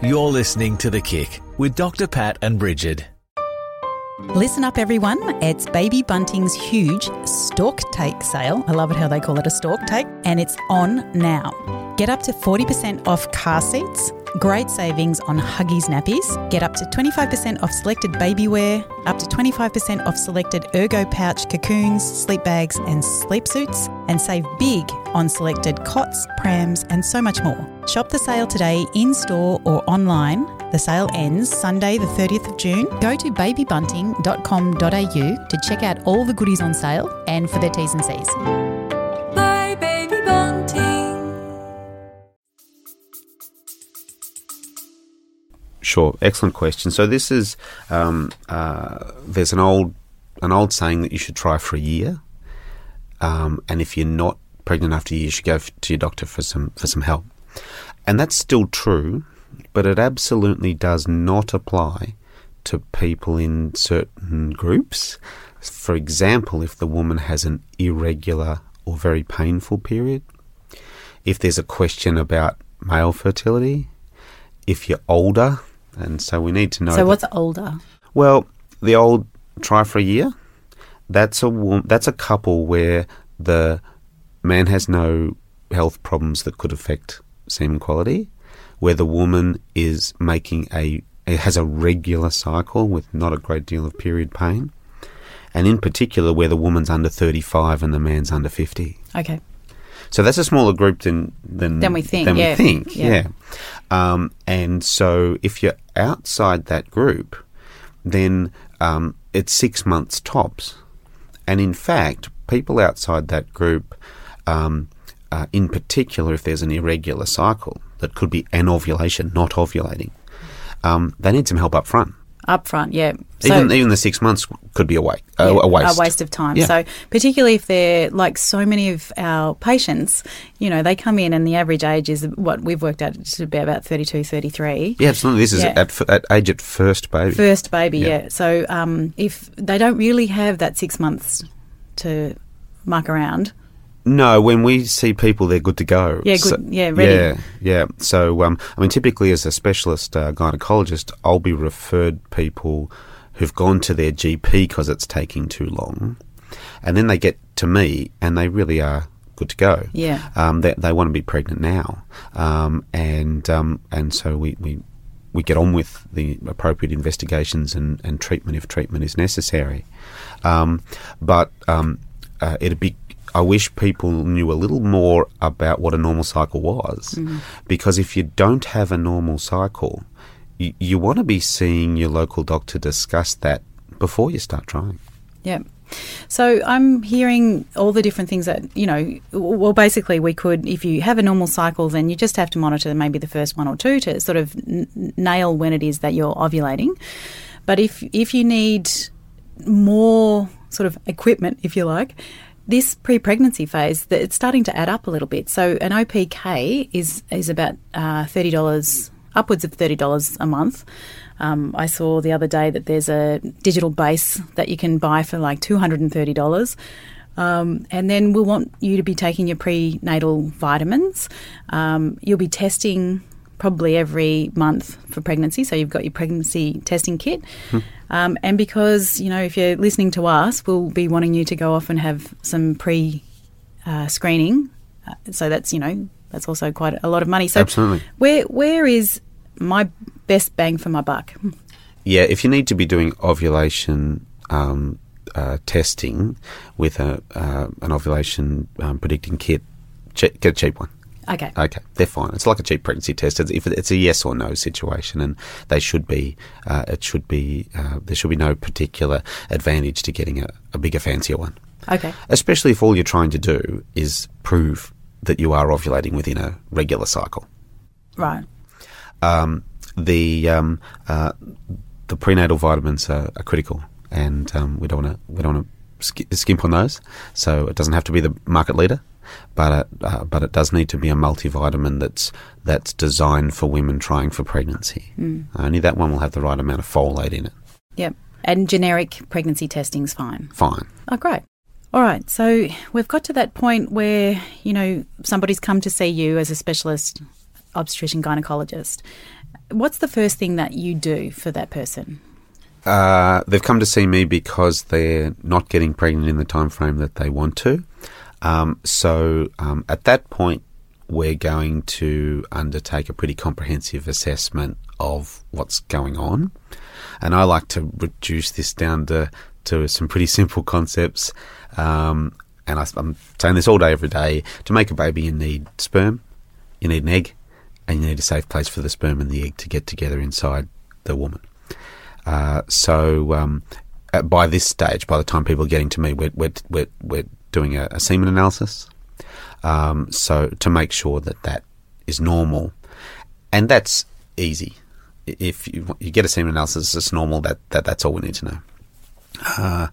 You're 0.00 0.30
listening 0.30 0.78
to 0.78 0.88
The 0.88 1.02
Kick 1.02 1.40
with 1.58 1.74
Dr. 1.74 2.06
Pat 2.06 2.38
and 2.40 2.58
Brigid. 2.58 3.04
Listen 4.28 4.64
up, 4.64 4.78
everyone. 4.78 5.18
It's 5.42 5.66
Baby 5.66 6.02
Bunting's 6.02 6.54
huge 6.54 7.10
stork 7.26 7.80
take 7.92 8.22
sale. 8.22 8.64
I 8.66 8.72
love 8.72 8.90
it 8.90 8.96
how 8.96 9.06
they 9.06 9.20
call 9.20 9.38
it 9.38 9.46
a 9.46 9.50
stork 9.50 9.84
take, 9.86 10.06
and 10.24 10.40
it's 10.40 10.56
on 10.70 11.12
now. 11.12 11.50
Get 11.98 12.08
up 12.08 12.22
to 12.22 12.32
40% 12.32 13.06
off 13.06 13.30
car 13.32 13.60
seats, 13.60 14.10
great 14.38 14.70
savings 14.70 15.20
on 15.20 15.38
Huggies 15.38 15.84
nappies, 15.84 16.50
get 16.50 16.62
up 16.62 16.72
to 16.76 16.84
25% 16.86 17.62
off 17.62 17.70
selected 17.72 18.18
baby 18.18 18.48
wear, 18.48 18.82
up 19.04 19.18
to 19.18 19.26
25% 19.26 20.06
off 20.06 20.16
selected 20.16 20.62
ergoPouch 20.72 21.50
cocoons, 21.50 22.02
sleep 22.02 22.42
bags, 22.42 22.78
and 22.86 23.04
sleep 23.04 23.46
suits, 23.46 23.88
and 24.08 24.18
save 24.18 24.46
big 24.58 24.90
on 25.08 25.28
selected 25.28 25.84
cots, 25.84 26.26
prams, 26.38 26.84
and 26.84 27.04
so 27.04 27.20
much 27.20 27.42
more. 27.42 27.68
Shop 27.86 28.08
the 28.08 28.18
sale 28.18 28.46
today 28.46 28.86
in 28.94 29.12
store 29.12 29.60
or 29.64 29.84
online. 29.90 30.46
The 30.72 30.78
sale 30.78 31.08
ends 31.12 31.50
Sunday, 31.50 31.98
the 31.98 32.06
30th 32.06 32.50
of 32.50 32.56
June. 32.56 32.86
Go 32.98 33.14
to 33.14 33.30
babybunting.com.au 33.30 35.48
to 35.48 35.60
check 35.68 35.82
out 35.82 36.02
all 36.06 36.24
the 36.24 36.32
goodies 36.32 36.62
on 36.62 36.72
sale 36.72 37.10
and 37.28 37.50
for 37.50 37.58
their 37.58 37.68
T's 37.68 37.92
and 37.92 38.02
C's. 38.02 38.26
My 39.36 39.76
baby 39.78 40.24
bunting. 40.24 41.12
Sure, 45.82 46.16
excellent 46.22 46.54
question. 46.54 46.90
So 46.90 47.06
this 47.06 47.30
is 47.30 47.58
um, 47.90 48.32
uh, 48.48 49.12
there's 49.26 49.52
an 49.52 49.58
old 49.58 49.94
an 50.40 50.52
old 50.52 50.72
saying 50.72 51.02
that 51.02 51.12
you 51.12 51.18
should 51.18 51.36
try 51.36 51.58
for 51.58 51.76
a 51.76 51.80
year, 51.80 52.22
um, 53.20 53.62
and 53.68 53.82
if 53.82 53.98
you're 53.98 54.06
not 54.06 54.38
pregnant 54.64 54.94
after 54.94 55.14
a 55.14 55.18
year, 55.18 55.26
you 55.26 55.30
should 55.30 55.44
go 55.44 55.56
f- 55.56 55.70
to 55.82 55.92
your 55.92 55.98
doctor 55.98 56.24
for 56.24 56.40
some 56.40 56.70
for 56.76 56.86
some 56.86 57.02
help, 57.02 57.26
and 58.06 58.18
that's 58.18 58.34
still 58.34 58.66
true, 58.66 59.24
but 59.72 59.86
it 59.86 59.98
absolutely 59.98 60.74
does 60.74 61.08
not 61.08 61.54
apply 61.54 62.14
to 62.64 62.78
people 62.92 63.36
in 63.36 63.74
certain 63.74 64.50
groups. 64.50 65.18
For 65.60 65.94
example, 65.94 66.62
if 66.62 66.76
the 66.76 66.86
woman 66.86 67.18
has 67.18 67.44
an 67.44 67.62
irregular 67.78 68.60
or 68.84 68.96
very 68.96 69.22
painful 69.22 69.78
period, 69.78 70.22
if 71.24 71.38
there's 71.38 71.58
a 71.58 71.62
question 71.62 72.16
about 72.16 72.56
male 72.84 73.12
fertility, 73.12 73.88
if 74.66 74.88
you're 74.88 75.00
older, 75.08 75.60
and 75.96 76.20
so 76.20 76.40
we 76.40 76.52
need 76.52 76.72
to 76.72 76.84
know. 76.84 76.92
So, 76.92 76.98
that- 76.98 77.06
what's 77.06 77.24
older? 77.32 77.74
well, 78.14 78.46
the 78.82 78.96
old 78.96 79.26
try 79.60 79.84
for 79.84 79.98
a 79.98 80.02
year. 80.02 80.32
That's 81.08 81.42
a 81.42 81.82
that's 81.84 82.08
a 82.08 82.12
couple 82.12 82.66
where 82.66 83.06
the 83.38 83.80
man 84.42 84.66
has 84.66 84.88
no 84.88 85.36
health 85.70 86.02
problems 86.02 86.42
that 86.44 86.58
could 86.58 86.72
affect 86.72 87.20
semen 87.48 87.78
quality, 87.78 88.30
where 88.78 88.94
the 88.94 89.06
woman 89.06 89.60
is 89.74 90.12
making 90.18 90.68
a 90.72 91.02
it 91.26 91.38
has 91.40 91.56
a 91.56 91.64
regular 91.64 92.30
cycle 92.30 92.88
with 92.88 93.12
not 93.14 93.32
a 93.32 93.36
great 93.36 93.64
deal 93.64 93.86
of 93.86 93.96
period 93.96 94.34
pain, 94.34 94.72
and 95.54 95.66
in 95.66 95.78
particular 95.78 96.32
where 96.32 96.48
the 96.48 96.56
woman's 96.56 96.90
under 96.90 97.08
thirty 97.08 97.40
five 97.40 97.82
and 97.82 97.94
the 97.94 98.00
man's 98.00 98.32
under 98.32 98.48
fifty. 98.48 98.98
Okay. 99.14 99.40
So 100.10 100.22
that's 100.22 100.36
a 100.36 100.44
smaller 100.44 100.74
group 100.74 101.02
than 101.02 101.32
than 101.42 101.80
Than 101.80 101.92
we 101.94 102.02
think, 102.02 102.26
Than 102.26 102.36
yeah. 102.36 102.50
we 102.50 102.56
think, 102.56 102.96
Yeah. 102.96 103.08
yeah. 103.08 103.26
Um, 103.90 104.32
and 104.46 104.84
so 104.84 105.38
if 105.42 105.62
you're 105.62 105.76
outside 105.96 106.66
that 106.66 106.90
group, 106.90 107.36
then 108.04 108.52
um, 108.80 109.14
it's 109.32 109.52
six 109.52 109.86
months 109.86 110.20
tops. 110.20 110.74
And 111.46 111.60
in 111.60 111.72
fact, 111.72 112.28
people 112.46 112.78
outside 112.78 113.28
that 113.28 113.54
group, 113.54 113.94
um, 114.46 114.88
uh, 115.30 115.46
in 115.52 115.68
particular, 115.68 116.34
if 116.34 116.42
there's 116.42 116.62
an 116.62 116.70
irregular 116.70 117.26
cycle 117.26 117.80
that 118.02 118.14
could 118.14 118.28
be 118.28 118.46
anovulation, 118.52 119.32
not 119.34 119.52
ovulating, 119.52 120.10
um, 120.84 121.14
they 121.18 121.32
need 121.32 121.48
some 121.48 121.56
help 121.58 121.74
up 121.74 121.86
front. 121.86 122.12
Up 122.48 122.66
front, 122.66 122.92
yeah. 122.92 123.12
So, 123.38 123.54
even 123.56 123.70
even 123.70 123.88
the 123.88 123.96
six 123.96 124.20
months 124.20 124.48
could 124.74 124.88
be 124.88 124.96
a, 124.96 125.00
wa- 125.00 125.14
a, 125.38 125.44
Yeah, 125.52 125.60
a 125.62 125.68
waste. 125.68 125.96
A 125.96 126.00
waste 126.00 126.20
of 126.20 126.28
time. 126.28 126.56
Yeah. 126.56 126.66
So, 126.66 126.84
particularly 127.08 127.54
if 127.54 127.66
they're 127.66 128.10
like 128.10 128.36
so 128.36 128.66
many 128.66 128.90
of 128.90 129.12
our 129.16 129.54
patients, 129.54 130.24
you 130.58 130.68
know, 130.68 130.82
they 130.82 130.96
come 130.96 131.20
in 131.20 131.32
and 131.32 131.46
the 131.46 131.54
average 131.54 131.84
age 131.84 132.08
is 132.08 132.26
what 132.34 132.62
we've 132.62 132.82
worked 132.82 133.00
out 133.00 133.14
to 133.24 133.46
be 133.46 133.58
about 133.58 133.84
32, 133.84 134.24
33. 134.24 134.96
Yeah, 134.98 135.10
absolutely. 135.10 135.42
This 135.42 135.52
is 135.52 135.62
Yeah. 135.62 135.74
at, 135.76 135.90
f- 135.90 136.02
at 136.08 136.24
age 136.32 136.50
at 136.50 136.60
first 136.60 137.12
baby. 137.12 137.32
First 137.32 137.70
baby, 137.70 137.98
Yeah. 138.00 138.22
yeah. 138.22 138.28
So, 138.28 138.66
um, 138.68 139.14
if 139.16 139.48
they 139.54 139.78
don't 139.78 139.96
really 139.96 140.26
have 140.26 140.58
that 140.58 140.76
six 140.76 140.98
months 140.98 141.44
to 141.96 142.34
muck 142.84 143.08
around, 143.08 143.52
No, 144.04 144.40
when 144.40 144.62
we 144.62 144.84
see 144.84 145.14
people, 145.14 145.46
they're 145.46 145.60
good 145.60 145.76
to 145.78 145.84
go. 145.84 146.22
Yeah, 146.24 146.36
good- 146.36 146.68
yeah, 146.70 146.90
ready. 146.92 147.12
Yeah, 147.12 147.36
yeah. 147.60 147.84
So, 147.98 148.42
um, 148.42 148.58
I 148.76 148.80
mean, 148.80 148.90
typically 148.90 149.30
as 149.32 149.46
a 149.46 149.52
specialist 149.52 150.16
uh, 150.16 150.32
gynecologist, 150.32 151.12
I'll 151.24 151.38
be 151.38 151.52
referred 151.52 152.18
people 152.30 152.90
who've 153.34 153.54
gone 153.54 153.80
to 153.80 153.94
their 153.94 154.12
GP 154.12 154.50
because 154.68 154.88
it's 154.88 155.06
taking 155.06 155.46
too 155.48 155.66
long, 155.66 156.16
and 156.82 156.96
then 156.96 157.06
they 157.06 157.18
get 157.18 157.38
to 157.56 157.66
me 157.66 158.10
and 158.20 158.36
they 158.36 158.48
really 158.48 158.80
are 158.80 159.06
good 159.36 159.48
to 159.50 159.56
go. 159.56 159.86
Yeah. 159.92 160.30
Um, 160.36 160.60
they, 160.62 160.74
they 160.76 160.92
want 160.92 161.08
to 161.08 161.12
be 161.12 161.22
pregnant 161.22 161.60
now, 161.60 162.02
um, 162.34 162.84
and 162.92 163.48
um, 163.48 163.80
and 163.92 164.12
so 164.14 164.36
we. 164.36 164.56
we 164.58 164.80
we 165.34 165.42
get 165.42 165.56
on 165.56 165.72
with 165.72 166.06
the 166.12 166.38
appropriate 166.46 166.92
investigations 166.92 167.74
and, 167.74 167.98
and 168.04 168.20
treatment 168.20 168.54
if 168.54 168.68
treatment 168.68 169.02
is 169.02 169.16
necessary. 169.16 169.86
Um, 170.44 170.82
but 171.22 171.50
um, 171.68 172.00
uh, 172.42 172.58
it'd 172.60 172.78
be. 172.78 172.96
I 173.34 173.40
wish 173.40 173.74
people 173.76 174.10
knew 174.10 174.52
a 174.52 174.54
little 174.54 174.80
more 174.80 175.28
about 175.40 175.80
what 175.80 175.94
a 175.94 175.98
normal 175.98 176.24
cycle 176.24 176.60
was, 176.60 177.14
mm-hmm. 177.16 177.38
because 177.66 177.98
if 177.98 178.16
you 178.16 178.24
don't 178.24 178.64
have 178.66 178.92
a 178.92 178.98
normal 178.98 179.38
cycle, 179.38 180.04
you, 180.58 180.74
you 180.78 180.98
want 180.98 181.18
to 181.18 181.24
be 181.24 181.40
seeing 181.40 181.96
your 181.96 182.10
local 182.10 182.42
doctor 182.42 182.78
discuss 182.78 183.34
that 183.36 183.62
before 183.98 184.30
you 184.30 184.38
start 184.38 184.66
trying. 184.66 184.98
Yeah. 185.44 185.60
So 186.28 186.62
I'm 186.64 187.02
hearing 187.02 187.66
all 187.76 187.92
the 187.92 188.02
different 188.02 188.30
things 188.30 188.46
that, 188.46 188.74
you 188.76 188.86
know, 188.86 189.18
well, 189.32 189.72
basically, 189.72 190.20
we 190.20 190.32
could, 190.32 190.66
if 190.66 190.84
you 190.84 191.02
have 191.02 191.18
a 191.18 191.22
normal 191.22 191.46
cycle, 191.46 191.88
then 191.88 192.08
you 192.08 192.16
just 192.16 192.36
have 192.36 192.48
to 192.50 192.58
monitor 192.58 192.94
maybe 192.94 193.18
the 193.18 193.26
first 193.26 193.56
one 193.56 193.68
or 193.68 193.76
two 193.76 194.00
to 194.00 194.20
sort 194.20 194.36
of 194.36 194.56
n- 194.66 195.12
nail 195.16 195.54
when 195.56 195.72
it 195.72 195.82
is 195.82 195.98
that 195.98 196.14
you're 196.14 196.34
ovulating. 196.34 196.98
But 197.66 197.78
if, 197.78 198.02
if 198.12 198.32
you 198.32 198.44
need 198.44 198.90
more 199.66 200.48
sort 200.70 200.86
of 200.86 200.98
equipment, 201.06 201.60
if 201.62 201.76
you 201.76 201.84
like, 201.84 202.14
this 202.66 202.94
pre-pregnancy 202.94 203.66
phase, 203.66 204.06
it's 204.10 204.36
starting 204.36 204.64
to 204.64 204.76
add 204.76 204.88
up 204.88 205.06
a 205.06 205.10
little 205.10 205.28
bit. 205.28 205.48
So 205.48 205.76
an 205.80 205.90
OPK 205.90 206.88
is 206.92 207.22
is 207.30 207.48
about 207.48 207.76
uh, 207.94 208.26
thirty 208.26 208.50
dollars, 208.50 209.10
upwards 209.34 209.64
of 209.64 209.72
thirty 209.72 209.96
dollars 209.96 210.36
a 210.40 210.46
month. 210.46 210.84
Um, 211.40 211.74
I 211.76 211.86
saw 211.86 212.20
the 212.20 212.32
other 212.32 212.46
day 212.46 212.70
that 212.70 212.86
there's 212.86 213.08
a 213.08 213.40
digital 213.62 213.90
base 213.90 214.40
that 214.54 214.68
you 214.68 214.76
can 214.76 214.98
buy 214.98 215.22
for 215.22 215.38
like 215.38 215.60
two 215.60 215.78
hundred 215.78 216.00
and 216.00 216.12
thirty 216.12 216.34
dollars. 216.34 216.76
Um, 217.36 217.86
and 217.90 218.10
then 218.10 218.34
we'll 218.34 218.44
want 218.44 218.72
you 218.80 218.98
to 218.98 219.02
be 219.02 219.14
taking 219.14 219.48
your 219.48 219.56
prenatal 219.56 220.42
vitamins. 220.48 221.28
Um, 221.70 222.18
you'll 222.20 222.36
be 222.38 222.48
testing 222.48 223.22
probably 223.56 223.96
every 223.96 224.50
month 224.54 224.96
for 225.10 225.20
pregnancy. 225.20 225.64
So 225.64 225.74
you've 225.74 225.88
got 225.88 226.04
your 226.04 226.10
pregnancy 226.10 226.80
testing 226.84 227.16
kit. 227.16 227.42
Um, 228.12 228.38
and 228.42 228.56
because, 228.58 229.20
you 229.20 229.30
know, 229.30 229.42
if 229.42 229.56
you're 229.56 229.76
listening 229.76 230.10
to 230.12 230.26
us, 230.26 230.64
we'll 230.66 230.90
be 230.90 231.08
wanting 231.08 231.34
you 231.34 231.44
to 231.46 231.56
go 231.56 231.72
off 231.74 231.90
and 231.90 231.98
have 231.98 232.34
some 232.42 232.74
pre 232.74 233.24
uh, 233.86 234.06
screening. 234.06 234.70
Uh, 235.06 235.14
so 235.30 235.48
that's, 235.48 235.72
you 235.72 235.80
know, 235.80 236.08
that's 236.30 236.46
also 236.46 236.70
quite 236.70 236.94
a 237.02 237.08
lot 237.08 237.22
of 237.22 237.28
money. 237.28 237.48
So 237.48 237.60
Absolutely. 237.60 238.02
where 238.18 238.42
where 238.44 238.86
is 238.86 239.20
my 239.58 239.88
best 240.26 240.54
bang 240.56 240.78
for 240.78 240.90
my 240.90 241.00
buck? 241.00 241.34
Yeah, 242.04 242.22
if 242.22 242.42
you 242.42 242.50
need 242.50 242.66
to 242.66 242.74
be 242.74 242.84
doing 242.84 243.12
ovulation 243.22 244.26
um, 244.50 244.98
uh, 245.36 245.58
testing 245.66 246.36
with 246.76 246.98
a 246.98 247.22
uh, 247.36 247.68
an 247.80 247.92
ovulation 247.92 248.66
um, 248.80 248.98
predicting 248.98 249.36
kit, 249.36 249.62
che- 250.14 250.36
get 250.40 250.50
a 250.50 250.52
cheap 250.52 250.80
one. 250.80 250.88
Okay. 251.28 251.52
Okay, 251.56 251.80
they're 251.94 252.06
fine. 252.06 252.30
It's 252.34 252.46
like 252.46 252.58
a 252.58 252.62
cheap 252.62 252.82
pregnancy 252.82 253.14
test. 253.14 253.40
It's, 253.40 253.50
if 253.50 253.66
it's 253.66 253.90
a 253.90 253.96
yes 253.96 254.24
or 254.24 254.34
no 254.34 254.54
situation, 254.54 255.20
and 255.20 255.36
they 255.68 255.80
should 255.80 256.06
be, 256.06 256.36
uh, 256.66 256.84
it 256.88 257.04
should 257.04 257.28
be, 257.28 257.68
uh, 257.74 258.00
there 258.04 258.16
should 258.16 258.30
be 258.30 258.36
no 258.36 258.54
particular 258.54 259.22
advantage 259.50 260.02
to 260.02 260.12
getting 260.12 260.42
a, 260.42 260.48
a 260.72 260.78
bigger, 260.78 260.98
fancier 260.98 261.36
one. 261.36 261.56
Okay. 261.90 262.12
Especially 262.28 262.72
if 262.72 262.82
all 262.82 262.94
you're 262.94 263.04
trying 263.04 263.30
to 263.30 263.38
do 263.38 263.84
is 263.94 264.28
prove 264.42 264.92
that 265.22 265.38
you 265.38 265.52
are 265.52 265.68
ovulating 265.68 266.12
within 266.12 266.38
a 266.38 266.58
regular 266.70 267.06
cycle. 267.06 267.46
Right. 268.16 268.44
Um, 269.20 269.64
the 269.96 270.48
um, 270.48 270.80
uh, 271.08 271.32
the 272.08 272.16
prenatal 272.16 272.56
vitamins 272.56 273.08
are, 273.08 273.30
are 273.36 273.42
critical, 273.44 273.82
and 274.10 274.54
um, 274.56 274.78
we 274.80 274.88
don't 274.88 275.04
want 275.04 275.14
to 275.14 275.20
we 275.32 275.42
don't 275.42 275.54
want 275.54 275.66
to 275.66 275.81
skimp 276.02 276.64
on 276.64 276.70
those. 276.70 277.00
So 277.34 277.66
it 277.66 277.76
doesn't 277.76 277.92
have 277.94 278.04
to 278.04 278.12
be 278.12 278.20
the 278.20 278.34
market 278.46 278.76
leader, 278.76 279.00
but 279.54 279.72
it, 279.72 280.04
uh, 280.04 280.24
but 280.24 280.42
it 280.42 280.52
does 280.52 280.72
need 280.72 280.88
to 280.90 280.98
be 280.98 281.08
a 281.08 281.14
multivitamin 281.14 282.00
that's 282.00 282.32
that's 282.64 282.92
designed 282.92 283.54
for 283.54 283.70
women 283.70 283.98
trying 283.98 284.30
for 284.30 284.44
pregnancy. 284.44 285.12
Only 285.56 285.80
that 285.80 285.96
one 285.96 286.12
will 286.12 286.18
have 286.18 286.32
the 286.32 286.40
right 286.40 286.58
amount 286.58 286.80
of 286.80 286.86
folate 286.86 287.32
in 287.32 287.46
it. 287.46 287.52
Yep. 287.96 288.14
And 288.44 288.68
generic 288.68 289.20
pregnancy 289.28 289.68
testing's 289.68 290.14
fine. 290.14 290.50
Fine. 290.52 290.86
Oh, 291.08 291.16
great. 291.16 291.42
All 291.94 292.02
right. 292.02 292.28
So 292.28 292.66
we've 292.92 293.08
got 293.08 293.22
to 293.24 293.32
that 293.34 293.54
point 293.54 293.92
where, 293.92 294.40
you 294.62 294.72
know, 294.72 295.04
somebody's 295.22 295.60
come 295.60 295.80
to 295.82 295.90
see 295.90 296.06
you 296.06 296.38
as 296.38 296.50
a 296.50 296.56
specialist 296.56 297.22
obstetrician 297.74 298.22
gynecologist. 298.22 299.02
What's 299.70 299.98
the 299.98 300.08
first 300.08 300.38
thing 300.38 300.56
that 300.56 300.72
you 300.72 300.94
do 300.94 301.30
for 301.30 301.50
that 301.52 301.70
person? 301.70 302.20
Uh, 302.84 303.42
they've 303.46 303.62
come 303.62 303.80
to 303.80 303.86
see 303.86 304.06
me 304.06 304.24
because 304.24 304.82
they're 304.84 305.34
not 305.42 305.68
getting 305.68 305.94
pregnant 305.94 306.28
in 306.28 306.36
the 306.36 306.44
time 306.44 306.68
frame 306.68 306.96
that 306.96 307.14
they 307.16 307.28
want 307.28 307.56
to. 307.56 307.84
Um, 308.42 308.80
so 308.84 309.48
um, 309.58 309.84
at 309.88 310.04
that 310.04 310.28
point, 310.30 310.62
we're 311.08 311.34
going 311.34 311.82
to 311.82 312.44
undertake 312.50 313.08
a 313.08 313.12
pretty 313.12 313.34
comprehensive 313.34 314.08
assessment 314.08 314.78
of 314.98 315.44
what's 315.50 315.80
going 315.80 316.16
on. 316.16 316.50
And 317.20 317.34
I 317.34 317.44
like 317.44 317.68
to 317.68 317.92
reduce 317.98 318.50
this 318.50 318.72
down 318.72 319.06
to, 319.06 319.30
to 319.64 319.86
some 319.88 320.08
pretty 320.08 320.26
simple 320.38 320.62
concepts. 320.62 321.32
Um, 321.76 322.34
and 322.66 322.78
I, 322.78 322.86
I'm 322.96 323.16
saying 323.38 323.54
this 323.54 323.68
all 323.68 323.78
day, 323.78 323.92
every 323.92 324.08
day. 324.08 324.42
To 324.64 324.72
make 324.72 324.90
a 324.90 324.94
baby, 324.94 325.22
you 325.22 325.32
need 325.32 325.68
sperm, 325.78 326.22
you 326.80 326.88
need 326.88 327.02
an 327.02 327.10
egg, 327.10 327.34
and 327.86 328.00
you 328.00 328.08
need 328.08 328.18
a 328.18 328.22
safe 328.22 328.48
place 328.48 328.68
for 328.68 328.80
the 328.80 328.88
sperm 328.88 329.20
and 329.20 329.30
the 329.30 329.44
egg 329.44 329.56
to 329.58 329.68
get 329.68 329.86
together 329.86 330.18
inside 330.18 330.68
the 331.04 331.14
woman. 331.14 331.40
Uh, 332.26 332.62
so 332.68 333.32
um, 333.34 333.62
by 334.24 334.46
this 334.46 334.64
stage, 334.64 335.06
by 335.06 335.18
the 335.18 335.24
time 335.24 335.44
people 335.44 335.64
are 335.64 335.68
getting 335.68 335.88
to 335.90 336.00
me, 336.00 336.12
we're, 336.12 336.30
we're, 336.34 336.52
we're, 336.68 336.86
we're 337.02 337.24
doing 337.50 337.76
a, 337.76 337.88
a 337.90 338.00
semen 338.00 338.28
analysis. 338.28 338.88
Um, 339.62 340.10
so 340.10 340.48
to 340.48 340.70
make 340.70 340.92
sure 340.92 341.20
that 341.20 341.42
that 341.44 341.64
is 342.06 342.20
normal, 342.20 342.72
and 343.52 343.68
that's 343.68 344.04
easy. 344.36 344.74
If 345.26 345.68
you, 345.68 345.96
you 346.00 346.10
get 346.10 346.24
a 346.24 346.28
semen 346.28 346.50
analysis, 346.50 346.94
it's 346.94 347.12
normal. 347.12 347.40
That, 347.42 347.58
that 347.70 347.84
that's 347.84 348.04
all 348.04 348.12
we 348.12 348.22
need 348.22 348.34
to 348.36 348.44
know. 348.46 348.58
Uh, 349.56 349.86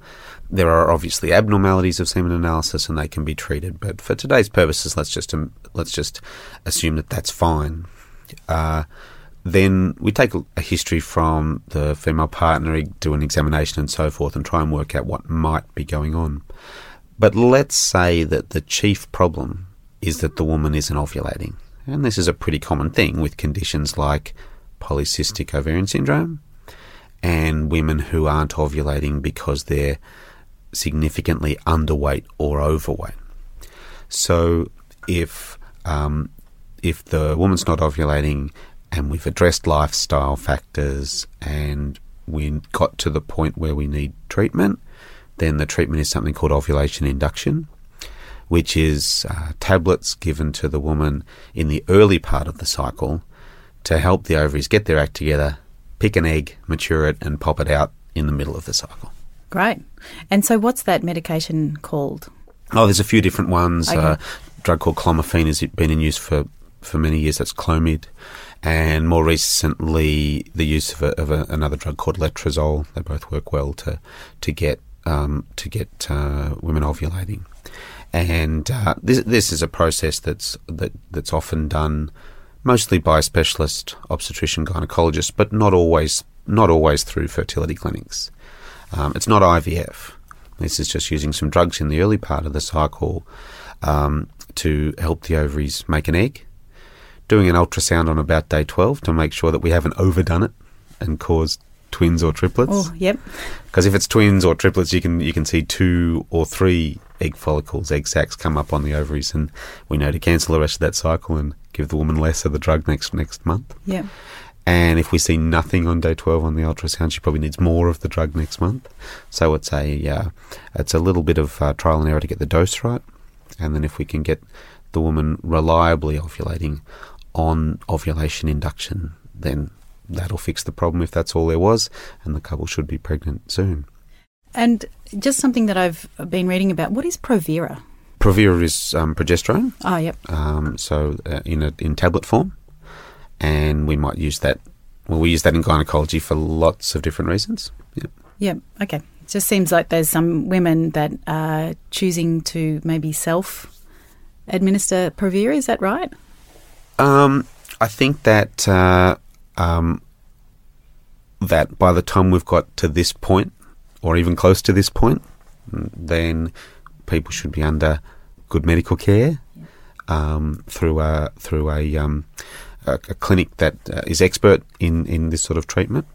there 0.49 0.69
are 0.69 0.91
obviously 0.91 1.31
abnormalities 1.31 1.99
of 1.99 2.09
semen 2.09 2.31
analysis, 2.31 2.89
and 2.89 2.97
they 2.97 3.07
can 3.07 3.23
be 3.23 3.35
treated. 3.35 3.79
But 3.79 4.01
for 4.01 4.15
today's 4.15 4.49
purposes, 4.49 4.97
let's 4.97 5.11
just 5.11 5.33
um, 5.33 5.53
let's 5.73 5.91
just 5.91 6.21
assume 6.65 6.95
that 6.95 7.09
that's 7.09 7.29
fine. 7.29 7.85
Uh, 8.47 8.85
then 9.43 9.95
we 9.99 10.11
take 10.11 10.33
a, 10.33 10.61
history 10.61 10.99
from 10.99 11.63
the 11.67 11.95
female 11.95 12.27
partner, 12.27 12.81
do 12.99 13.13
an 13.13 13.23
examination 13.23 13.79
and 13.79 13.89
so 13.89 14.09
forth, 14.09 14.35
and 14.35 14.45
try 14.45 14.61
and 14.61 14.71
work 14.71 14.95
out 14.95 15.05
what 15.05 15.29
might 15.29 15.73
be 15.75 15.85
going 15.85 16.13
on. 16.13 16.41
But 17.17 17.35
let's 17.35 17.75
say 17.75 18.23
that 18.23 18.51
the 18.51 18.61
chief 18.61 19.11
problem 19.11 19.67
is 20.01 20.19
that 20.21 20.35
the 20.37 20.43
woman 20.43 20.75
isn't 20.75 20.95
ovulating. 20.95 21.55
And 21.85 22.05
this 22.05 22.17
is 22.17 22.27
a 22.27 22.33
pretty 22.33 22.59
common 22.59 22.91
thing 22.91 23.19
with 23.19 23.37
conditions 23.37 23.97
like 23.97 24.33
polycystic 24.79 25.53
ovarian 25.53 25.87
syndrome 25.87 26.41
and 27.21 27.71
women 27.71 27.99
who 27.99 28.27
aren't 28.27 28.53
ovulating 28.53 29.21
because 29.21 29.65
they're 29.65 29.97
significantly 30.71 31.57
underweight 31.65 32.25
or 32.37 32.61
overweight. 32.61 33.15
So 34.07 34.71
if 35.07 35.57
um, 35.85 36.29
if 36.83 37.03
the 37.05 37.35
woman's 37.37 37.67
not 37.67 37.79
ovulating 37.79 38.51
and 38.91 39.09
we've 39.09 39.27
addressed 39.27 39.67
lifestyle 39.67 40.35
factors 40.35 41.27
and 41.41 41.99
we 42.27 42.49
got 42.71 42.97
to 42.99 43.09
the 43.09 43.21
point 43.21 43.57
where 43.57 43.75
we 43.75 43.87
need 43.87 44.13
treatment, 44.29 44.79
then 45.37 45.57
the 45.57 45.65
treatment 45.65 46.01
is 46.01 46.09
something 46.09 46.33
called 46.33 46.51
ovulation 46.51 47.07
induction, 47.07 47.67
which 48.47 48.75
is 48.77 49.25
uh, 49.29 49.53
tablets 49.59 50.15
given 50.15 50.51
to 50.53 50.67
the 50.67 50.79
woman 50.79 51.23
in 51.53 51.67
the 51.67 51.83
early 51.87 52.19
part 52.19 52.47
of 52.47 52.57
the 52.57 52.65
cycle 52.65 53.23
to 53.83 53.97
help 53.97 54.25
the 54.25 54.35
ovaries 54.35 54.67
get 54.67 54.85
their 54.85 54.99
act 54.99 55.15
together, 55.15 55.57
pick 55.99 56.15
an 56.15 56.25
egg, 56.25 56.57
mature 56.67 57.07
it, 57.07 57.17
and 57.21 57.39
pop 57.39 57.59
it 57.59 57.69
out 57.69 57.91
in 58.15 58.27
the 58.27 58.33
middle 58.33 58.55
of 58.55 58.65
the 58.65 58.73
cycle. 58.73 59.11
Great. 59.49 59.79
And 60.29 60.45
so 60.45 60.59
what's 60.59 60.83
that 60.83 61.03
medication 61.03 61.77
called? 61.77 62.29
Oh, 62.73 62.85
there's 62.85 62.99
a 62.99 63.05
few 63.05 63.21
different 63.21 63.49
ones. 63.49 63.89
Okay. 63.89 63.97
Uh, 63.97 64.13
a 64.13 64.61
drug 64.61 64.79
called 64.79 64.97
clomiphene 64.97 65.47
has 65.47 65.61
been 65.61 65.89
in 65.89 65.99
use 65.99 66.17
for, 66.17 66.45
for 66.81 66.97
many 66.97 67.19
years. 67.19 67.39
That's 67.39 67.53
Clomid. 67.53 68.05
And 68.61 69.07
more 69.07 69.23
recently, 69.23 70.45
the 70.53 70.65
use 70.65 70.91
of, 70.91 71.01
a, 71.01 71.21
of 71.21 71.31
a, 71.31 71.45
another 71.49 71.77
drug 71.77 71.97
called 71.97 72.17
letrozole. 72.17 72.85
They 72.93 73.01
both 73.01 73.31
work 73.31 73.53
well 73.53 73.73
to 73.73 73.99
to 74.41 74.51
get 74.51 74.81
um, 75.05 75.45
to 75.55 75.69
get 75.69 76.07
uh, 76.09 76.55
women 76.61 76.83
ovulating. 76.83 77.45
And 78.11 78.69
uh, 78.69 78.95
this 79.01 79.23
this 79.23 79.51
is 79.51 79.61
a 79.61 79.67
process 79.67 80.19
that's 80.19 80.57
that 80.67 80.91
that's 81.09 81.31
often 81.31 81.67
done 81.67 82.11
mostly 82.63 82.99
by 82.99 83.21
specialist 83.21 83.95
obstetrician 84.09 84.65
gynecologists, 84.65 85.31
but 85.35 85.53
not 85.53 85.73
always 85.73 86.23
not 86.45 86.69
always 86.69 87.03
through 87.03 87.27
fertility 87.27 87.75
clinics. 87.75 88.31
Um, 88.91 89.13
it's 89.15 89.27
not 89.27 89.41
IVF. 89.41 90.13
This 90.57 90.79
is 90.79 90.87
just 90.87 91.11
using 91.11 91.31
some 91.31 91.49
drugs 91.49 91.79
in 91.79 91.87
the 91.87 92.01
early 92.01 92.17
part 92.17 92.45
of 92.45 92.53
the 92.53 92.61
cycle 92.61 93.25
um, 93.81 94.27
to 94.55 94.93
help 94.97 95.23
the 95.23 95.37
ovaries 95.37 95.87
make 95.87 96.07
an 96.07 96.15
egg. 96.15 96.45
Doing 97.29 97.47
an 97.47 97.55
ultrasound 97.55 98.09
on 98.09 98.17
about 98.17 98.49
day 98.49 98.65
12 98.65 99.01
to 99.01 99.13
make 99.13 99.31
sure 99.31 99.51
that 99.51 99.59
we 99.59 99.69
haven't 99.69 99.93
overdone 99.97 100.43
it 100.43 100.51
and 100.99 101.19
caused 101.19 101.61
twins 101.91 102.23
or 102.23 102.33
triplets. 102.33 102.71
Oh, 102.73 102.93
yep. 102.95 103.17
Because 103.65 103.85
if 103.85 103.95
it's 103.95 104.07
twins 104.07 104.43
or 104.43 104.55
triplets, 104.55 104.91
you 104.93 104.99
can 104.99 105.19
you 105.21 105.31
can 105.31 105.45
see 105.45 105.61
two 105.63 106.25
or 106.29 106.45
three 106.45 106.99
egg 107.21 107.35
follicles, 107.35 107.91
egg 107.91 108.07
sacs 108.07 108.35
come 108.35 108.57
up 108.57 108.73
on 108.73 108.83
the 108.83 108.93
ovaries, 108.93 109.33
and 109.33 109.51
we 109.87 109.97
know 109.97 110.11
to 110.11 110.19
cancel 110.19 110.53
the 110.53 110.59
rest 110.59 110.75
of 110.75 110.79
that 110.79 110.95
cycle 110.95 111.37
and 111.37 111.55
give 111.73 111.89
the 111.89 111.97
woman 111.97 112.15
less 112.15 112.45
of 112.45 112.51
the 112.51 112.59
drug 112.59 112.87
next 112.87 113.13
next 113.13 113.45
month. 113.45 113.75
Yep. 113.85 114.05
And 114.65 114.99
if 114.99 115.11
we 115.11 115.17
see 115.17 115.37
nothing 115.37 115.87
on 115.87 115.99
day 115.99 116.13
12 116.13 116.43
on 116.43 116.55
the 116.55 116.61
ultrasound, 116.61 117.11
she 117.11 117.19
probably 117.19 117.39
needs 117.39 117.59
more 117.59 117.87
of 117.87 118.01
the 118.01 118.07
drug 118.07 118.35
next 118.35 118.61
month. 118.61 118.87
So 119.29 119.53
it's 119.55 119.73
a 119.73 120.07
uh, 120.07 120.29
it's 120.75 120.93
a 120.93 120.99
little 120.99 121.23
bit 121.23 121.37
of 121.37 121.61
uh, 121.61 121.73
trial 121.73 122.01
and 122.01 122.09
error 122.09 122.19
to 122.19 122.27
get 122.27 122.39
the 122.39 122.45
dose 122.45 122.83
right. 122.83 123.01
And 123.59 123.75
then 123.75 123.83
if 123.83 123.97
we 123.97 124.05
can 124.05 124.23
get 124.23 124.41
the 124.91 125.01
woman 125.01 125.39
reliably 125.43 126.17
ovulating 126.17 126.81
on 127.39 127.79
ovulation 127.87 128.49
induction, 128.49 129.13
then 129.33 129.71
that'll 130.09 130.37
fix 130.37 130.63
the 130.63 130.71
problem 130.71 131.01
if 131.01 131.11
that's 131.11 131.35
all 131.35 131.47
there 131.47 131.59
was, 131.59 131.89
and 132.23 132.35
the 132.35 132.41
couple 132.41 132.65
should 132.65 132.87
be 132.87 132.97
pregnant 132.97 133.49
soon. 133.51 133.85
And 134.53 134.85
just 135.17 135.39
something 135.39 135.67
that 135.67 135.77
I've 135.77 136.09
been 136.29 136.47
reading 136.47 136.71
about. 136.71 136.91
What 136.91 137.05
is 137.05 137.17
Provera? 137.17 137.81
Provera 138.19 138.61
is 138.61 138.93
um, 138.93 139.15
progesterone, 139.15 139.71
Oh, 139.85 139.97
yep. 139.97 140.17
um, 140.29 140.77
so 140.77 141.15
uh, 141.25 141.39
in 141.45 141.63
a, 141.63 141.71
in 141.79 141.95
tablet 141.95 142.25
form, 142.25 142.57
and 143.39 143.87
we 143.87 143.95
might 143.95 144.17
use 144.17 144.39
that. 144.39 144.59
Well, 145.07 145.19
we 145.19 145.29
use 145.31 145.43
that 145.43 145.55
in 145.55 145.61
gynecology 145.61 146.19
for 146.19 146.35
lots 146.35 146.95
of 146.95 147.01
different 147.01 147.29
reasons. 147.31 147.71
Yep. 147.95 148.11
Yep. 148.39 148.57
Okay. 148.83 148.97
It 148.97 149.27
just 149.27 149.47
seems 149.47 149.71
like 149.71 149.89
there's 149.89 150.09
some 150.09 150.49
women 150.49 150.89
that 150.91 151.11
are 151.27 151.73
choosing 151.91 152.41
to 152.41 152.81
maybe 152.83 153.11
self 153.13 153.73
administer 154.47 155.11
Provera. 155.11 155.55
Is 155.55 155.67
that 155.67 155.81
right? 155.81 156.11
Um, 156.99 157.47
I 157.81 157.87
think 157.87 158.23
that 158.23 158.67
uh, 158.67 159.15
um, 159.57 160.01
that 161.41 161.79
by 161.79 161.93
the 161.93 162.01
time 162.01 162.29
we've 162.29 162.45
got 162.45 162.75
to 162.77 162.87
this 162.87 163.13
point, 163.13 163.53
or 164.01 164.17
even 164.17 164.35
close 164.35 164.61
to 164.63 164.73
this 164.73 164.89
point, 164.89 165.21
mm, 165.71 165.89
then 165.95 166.51
people 167.05 167.31
should 167.31 167.51
be 167.51 167.63
under 167.63 168.01
good 168.49 168.65
medical 168.65 168.97
care 168.97 169.39
um, 170.09 170.63
through 170.67 170.99
a 170.99 171.31
through 171.37 171.71
a, 171.71 171.97
um, 171.97 172.25
a, 172.85 172.93
a 172.93 173.15
clinic 173.15 173.55
that 173.57 173.75
uh, 173.89 174.01
is 174.05 174.21
expert 174.21 174.63
in, 174.79 175.05
in 175.05 175.29
this 175.29 175.41
sort 175.41 175.57
of 175.57 175.67
treatment, 175.67 176.05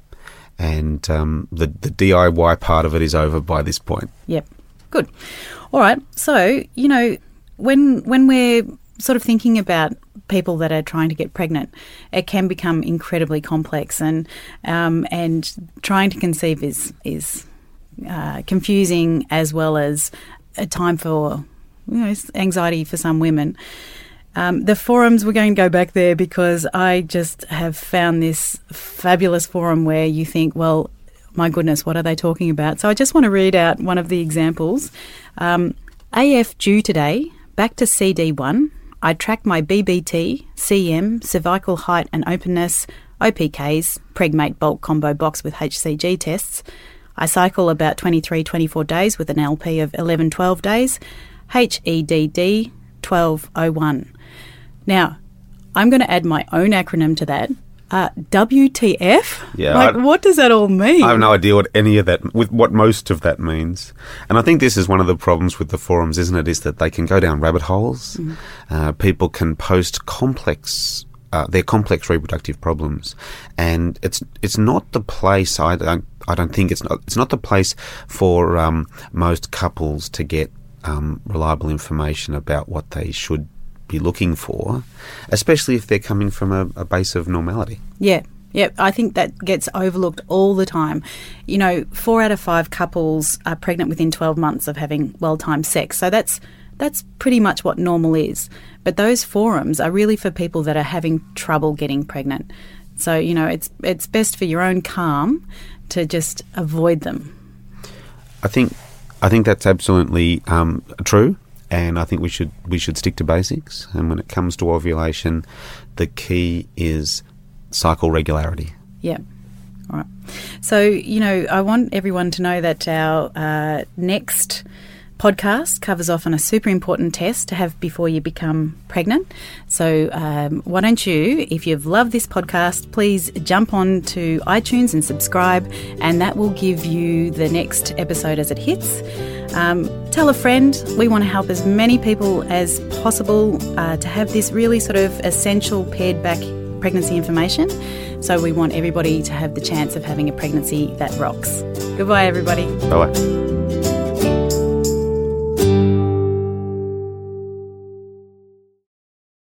and 0.58 1.08
um, 1.08 1.48
the 1.50 1.66
the 1.66 1.90
DIY 1.90 2.60
part 2.60 2.84
of 2.84 2.94
it 2.94 3.00
is 3.00 3.14
over 3.14 3.40
by 3.40 3.62
this 3.62 3.78
point. 3.78 4.10
Yep. 4.26 4.46
Good. 4.90 5.08
All 5.72 5.80
right. 5.80 6.00
So, 6.14 6.62
you 6.74 6.88
know, 6.88 7.16
when 7.56 8.04
when 8.04 8.26
we're 8.26 8.64
sort 8.98 9.16
of 9.16 9.22
thinking 9.22 9.58
about 9.58 9.96
people 10.28 10.56
that 10.58 10.72
are 10.72 10.82
trying 10.82 11.08
to 11.08 11.14
get 11.14 11.34
pregnant, 11.34 11.72
it 12.12 12.26
can 12.26 12.48
become 12.48 12.82
incredibly 12.82 13.40
complex, 13.40 14.00
and 14.00 14.28
um, 14.64 15.06
and 15.10 15.52
trying 15.82 16.10
to 16.10 16.18
conceive 16.18 16.62
is 16.62 16.92
is 17.04 17.46
uh, 18.08 18.42
confusing 18.46 19.26
as 19.30 19.54
well 19.54 19.76
as 19.76 20.10
a 20.56 20.66
time 20.66 20.96
for 20.96 21.44
you 21.88 21.98
know 21.98 22.14
anxiety 22.34 22.84
for 22.84 22.96
some 22.96 23.18
women. 23.18 23.56
Um, 24.36 24.64
the 24.64 24.74
forums, 24.74 25.24
we're 25.24 25.32
going 25.32 25.54
to 25.54 25.56
go 25.56 25.68
back 25.68 25.92
there 25.92 26.16
because 26.16 26.66
I 26.74 27.02
just 27.02 27.44
have 27.44 27.76
found 27.76 28.20
this 28.20 28.58
fabulous 28.72 29.46
forum 29.46 29.84
where 29.84 30.06
you 30.06 30.26
think, 30.26 30.56
well, 30.56 30.90
my 31.34 31.48
goodness, 31.48 31.86
what 31.86 31.96
are 31.96 32.02
they 32.02 32.16
talking 32.16 32.50
about? 32.50 32.80
So 32.80 32.88
I 32.88 32.94
just 32.94 33.14
want 33.14 33.24
to 33.24 33.30
read 33.30 33.54
out 33.54 33.80
one 33.80 33.98
of 33.98 34.08
the 34.08 34.20
examples. 34.20 34.90
Um, 35.38 35.74
AF 36.12 36.56
due 36.58 36.82
today, 36.82 37.30
back 37.54 37.76
to 37.76 37.84
CD1. 37.84 38.70
I 39.04 39.12
tracked 39.12 39.44
my 39.44 39.60
BBT, 39.60 40.46
CM, 40.56 41.22
cervical 41.22 41.76
height 41.76 42.08
and 42.10 42.24
openness, 42.26 42.86
OPKs, 43.20 43.98
Pregmate 44.14 44.58
bulk 44.58 44.80
combo 44.80 45.12
box 45.12 45.44
with 45.44 45.52
HCG 45.52 46.18
tests. 46.18 46.62
I 47.14 47.26
cycle 47.26 47.68
about 47.68 47.98
23 47.98 48.42
24 48.42 48.82
days 48.84 49.18
with 49.18 49.28
an 49.28 49.38
LP 49.38 49.80
of 49.80 49.94
11 49.98 50.30
12 50.30 50.62
days, 50.62 50.98
HEDD 51.50 52.72
1201. 53.06 54.16
Now, 54.86 55.18
I'm 55.74 55.90
going 55.90 56.00
to 56.00 56.10
add 56.10 56.24
my 56.24 56.46
own 56.50 56.70
acronym 56.70 57.14
to 57.18 57.26
that. 57.26 57.50
Uh, 57.90 58.08
WTF? 58.30 59.42
Yeah, 59.56 59.74
Like, 59.74 59.94
I- 59.94 59.98
what 59.98 60.22
does 60.22 60.36
that 60.36 60.50
all 60.50 60.68
mean? 60.68 61.02
I 61.02 61.10
have 61.10 61.18
no 61.18 61.32
idea 61.32 61.54
what 61.54 61.68
any 61.74 61.98
of 61.98 62.06
that, 62.06 62.34
with 62.34 62.50
what 62.50 62.72
most 62.72 63.10
of 63.10 63.20
that 63.20 63.38
means. 63.38 63.92
And 64.28 64.38
I 64.38 64.42
think 64.42 64.60
this 64.60 64.76
is 64.76 64.88
one 64.88 65.00
of 65.00 65.06
the 65.06 65.16
problems 65.16 65.58
with 65.58 65.68
the 65.68 65.78
forums, 65.78 66.18
isn't 66.18 66.36
it? 66.36 66.48
Is 66.48 66.60
that 66.60 66.78
they 66.78 66.90
can 66.90 67.06
go 67.06 67.20
down 67.20 67.40
rabbit 67.40 67.62
holes. 67.62 68.18
Uh, 68.70 68.92
people 68.92 69.28
can 69.28 69.54
post 69.54 70.06
complex, 70.06 71.04
uh, 71.32 71.46
their 71.46 71.62
complex 71.62 72.08
reproductive 72.10 72.60
problems, 72.60 73.14
and 73.58 73.98
it's 74.02 74.22
it's 74.42 74.58
not 74.58 74.90
the 74.92 75.00
place. 75.00 75.60
I 75.60 75.76
don't. 75.76 76.04
I 76.26 76.34
don't 76.34 76.52
think 76.54 76.72
it's 76.72 76.82
not. 76.82 77.00
It's 77.06 77.16
not 77.16 77.28
the 77.30 77.36
place 77.38 77.74
for 78.08 78.56
um, 78.56 78.86
most 79.12 79.50
couples 79.50 80.08
to 80.10 80.24
get 80.24 80.50
um, 80.84 81.20
reliable 81.26 81.68
information 81.70 82.34
about 82.34 82.68
what 82.68 82.90
they 82.92 83.10
should 83.12 83.46
be 83.88 83.98
looking 83.98 84.34
for, 84.34 84.84
especially 85.28 85.74
if 85.74 85.86
they're 85.86 85.98
coming 85.98 86.30
from 86.30 86.52
a, 86.52 86.80
a 86.80 86.84
base 86.84 87.14
of 87.14 87.28
normality. 87.28 87.80
Yeah. 87.98 88.22
Yeah, 88.52 88.68
I 88.78 88.92
think 88.92 89.14
that 89.14 89.36
gets 89.38 89.68
overlooked 89.74 90.20
all 90.28 90.54
the 90.54 90.64
time. 90.64 91.02
You 91.46 91.58
know, 91.58 91.84
four 91.90 92.22
out 92.22 92.30
of 92.30 92.38
five 92.38 92.70
couples 92.70 93.36
are 93.44 93.56
pregnant 93.56 93.90
within 93.90 94.12
12 94.12 94.38
months 94.38 94.68
of 94.68 94.76
having 94.76 95.12
well 95.18 95.36
timed 95.36 95.66
sex. 95.66 95.98
So 95.98 96.08
that's 96.08 96.40
that's 96.76 97.02
pretty 97.18 97.40
much 97.40 97.64
what 97.64 97.78
normal 97.78 98.14
is. 98.14 98.48
But 98.84 98.96
those 98.96 99.24
forums 99.24 99.80
are 99.80 99.90
really 99.90 100.14
for 100.14 100.30
people 100.30 100.62
that 100.62 100.76
are 100.76 100.84
having 100.84 101.24
trouble 101.34 101.74
getting 101.74 102.04
pregnant. 102.04 102.52
So, 102.96 103.18
you 103.18 103.34
know, 103.34 103.46
it's 103.46 103.70
it's 103.82 104.06
best 104.06 104.36
for 104.36 104.44
your 104.44 104.60
own 104.60 104.82
calm 104.82 105.46
to 105.88 106.06
just 106.06 106.42
avoid 106.54 107.00
them. 107.00 107.36
I 108.42 108.48
think 108.48 108.72
I 109.22 109.28
think 109.28 109.46
that's 109.46 109.66
absolutely 109.66 110.42
um, 110.46 110.84
true, 111.04 111.36
and 111.74 111.98
I 111.98 112.04
think 112.04 112.22
we 112.22 112.28
should 112.28 112.52
we 112.66 112.78
should 112.78 112.96
stick 112.96 113.16
to 113.16 113.24
basics. 113.24 113.88
And 113.92 114.08
when 114.08 114.20
it 114.20 114.28
comes 114.28 114.56
to 114.58 114.70
ovulation, 114.70 115.44
the 115.96 116.06
key 116.06 116.68
is 116.76 117.24
cycle 117.72 118.12
regularity. 118.12 118.72
Yeah. 119.00 119.18
All 119.90 119.98
right. 119.98 120.06
So, 120.60 120.80
you 120.80 121.18
know, 121.18 121.46
I 121.50 121.60
want 121.62 121.92
everyone 121.92 122.30
to 122.32 122.42
know 122.42 122.60
that 122.60 122.86
our 122.86 123.30
uh, 123.34 123.84
next 123.96 124.62
podcast 125.18 125.80
covers 125.80 126.10
off 126.10 126.26
on 126.26 126.34
a 126.34 126.38
super 126.38 126.68
important 126.68 127.14
test 127.14 127.48
to 127.48 127.54
have 127.54 127.78
before 127.80 128.08
you 128.08 128.20
become 128.20 128.76
pregnant. 128.88 129.32
So, 129.68 130.08
um, 130.12 130.62
why 130.64 130.80
don't 130.80 131.06
you, 131.06 131.46
if 131.50 131.66
you've 131.66 131.86
loved 131.86 132.12
this 132.12 132.26
podcast, 132.26 132.90
please 132.92 133.30
jump 133.42 133.72
on 133.72 134.02
to 134.02 134.40
iTunes 134.46 134.92
and 134.92 135.04
subscribe, 135.04 135.70
and 136.00 136.20
that 136.20 136.36
will 136.36 136.50
give 136.50 136.84
you 136.84 137.30
the 137.30 137.48
next 137.48 137.94
episode 137.96 138.38
as 138.38 138.50
it 138.50 138.58
hits. 138.58 139.02
Um, 139.54 139.88
tell 140.10 140.28
a 140.28 140.34
friend. 140.34 140.82
We 140.98 141.08
want 141.08 141.22
to 141.24 141.30
help 141.30 141.48
as 141.48 141.64
many 141.64 141.98
people 141.98 142.42
as 142.52 142.80
possible 143.02 143.58
uh, 143.78 143.96
to 143.98 144.08
have 144.08 144.32
this 144.32 144.50
really 144.50 144.80
sort 144.80 144.96
of 144.96 145.18
essential 145.20 145.84
paired 145.84 146.22
back 146.22 146.38
pregnancy 146.80 147.16
information. 147.16 147.70
So 148.22 148.42
we 148.42 148.52
want 148.52 148.72
everybody 148.72 149.22
to 149.22 149.32
have 149.32 149.54
the 149.54 149.60
chance 149.60 149.96
of 149.96 150.04
having 150.04 150.28
a 150.28 150.32
pregnancy 150.32 150.86
that 150.96 151.16
rocks. 151.18 151.62
Goodbye, 151.96 152.26
everybody. 152.26 152.66
Bye. 152.88 153.63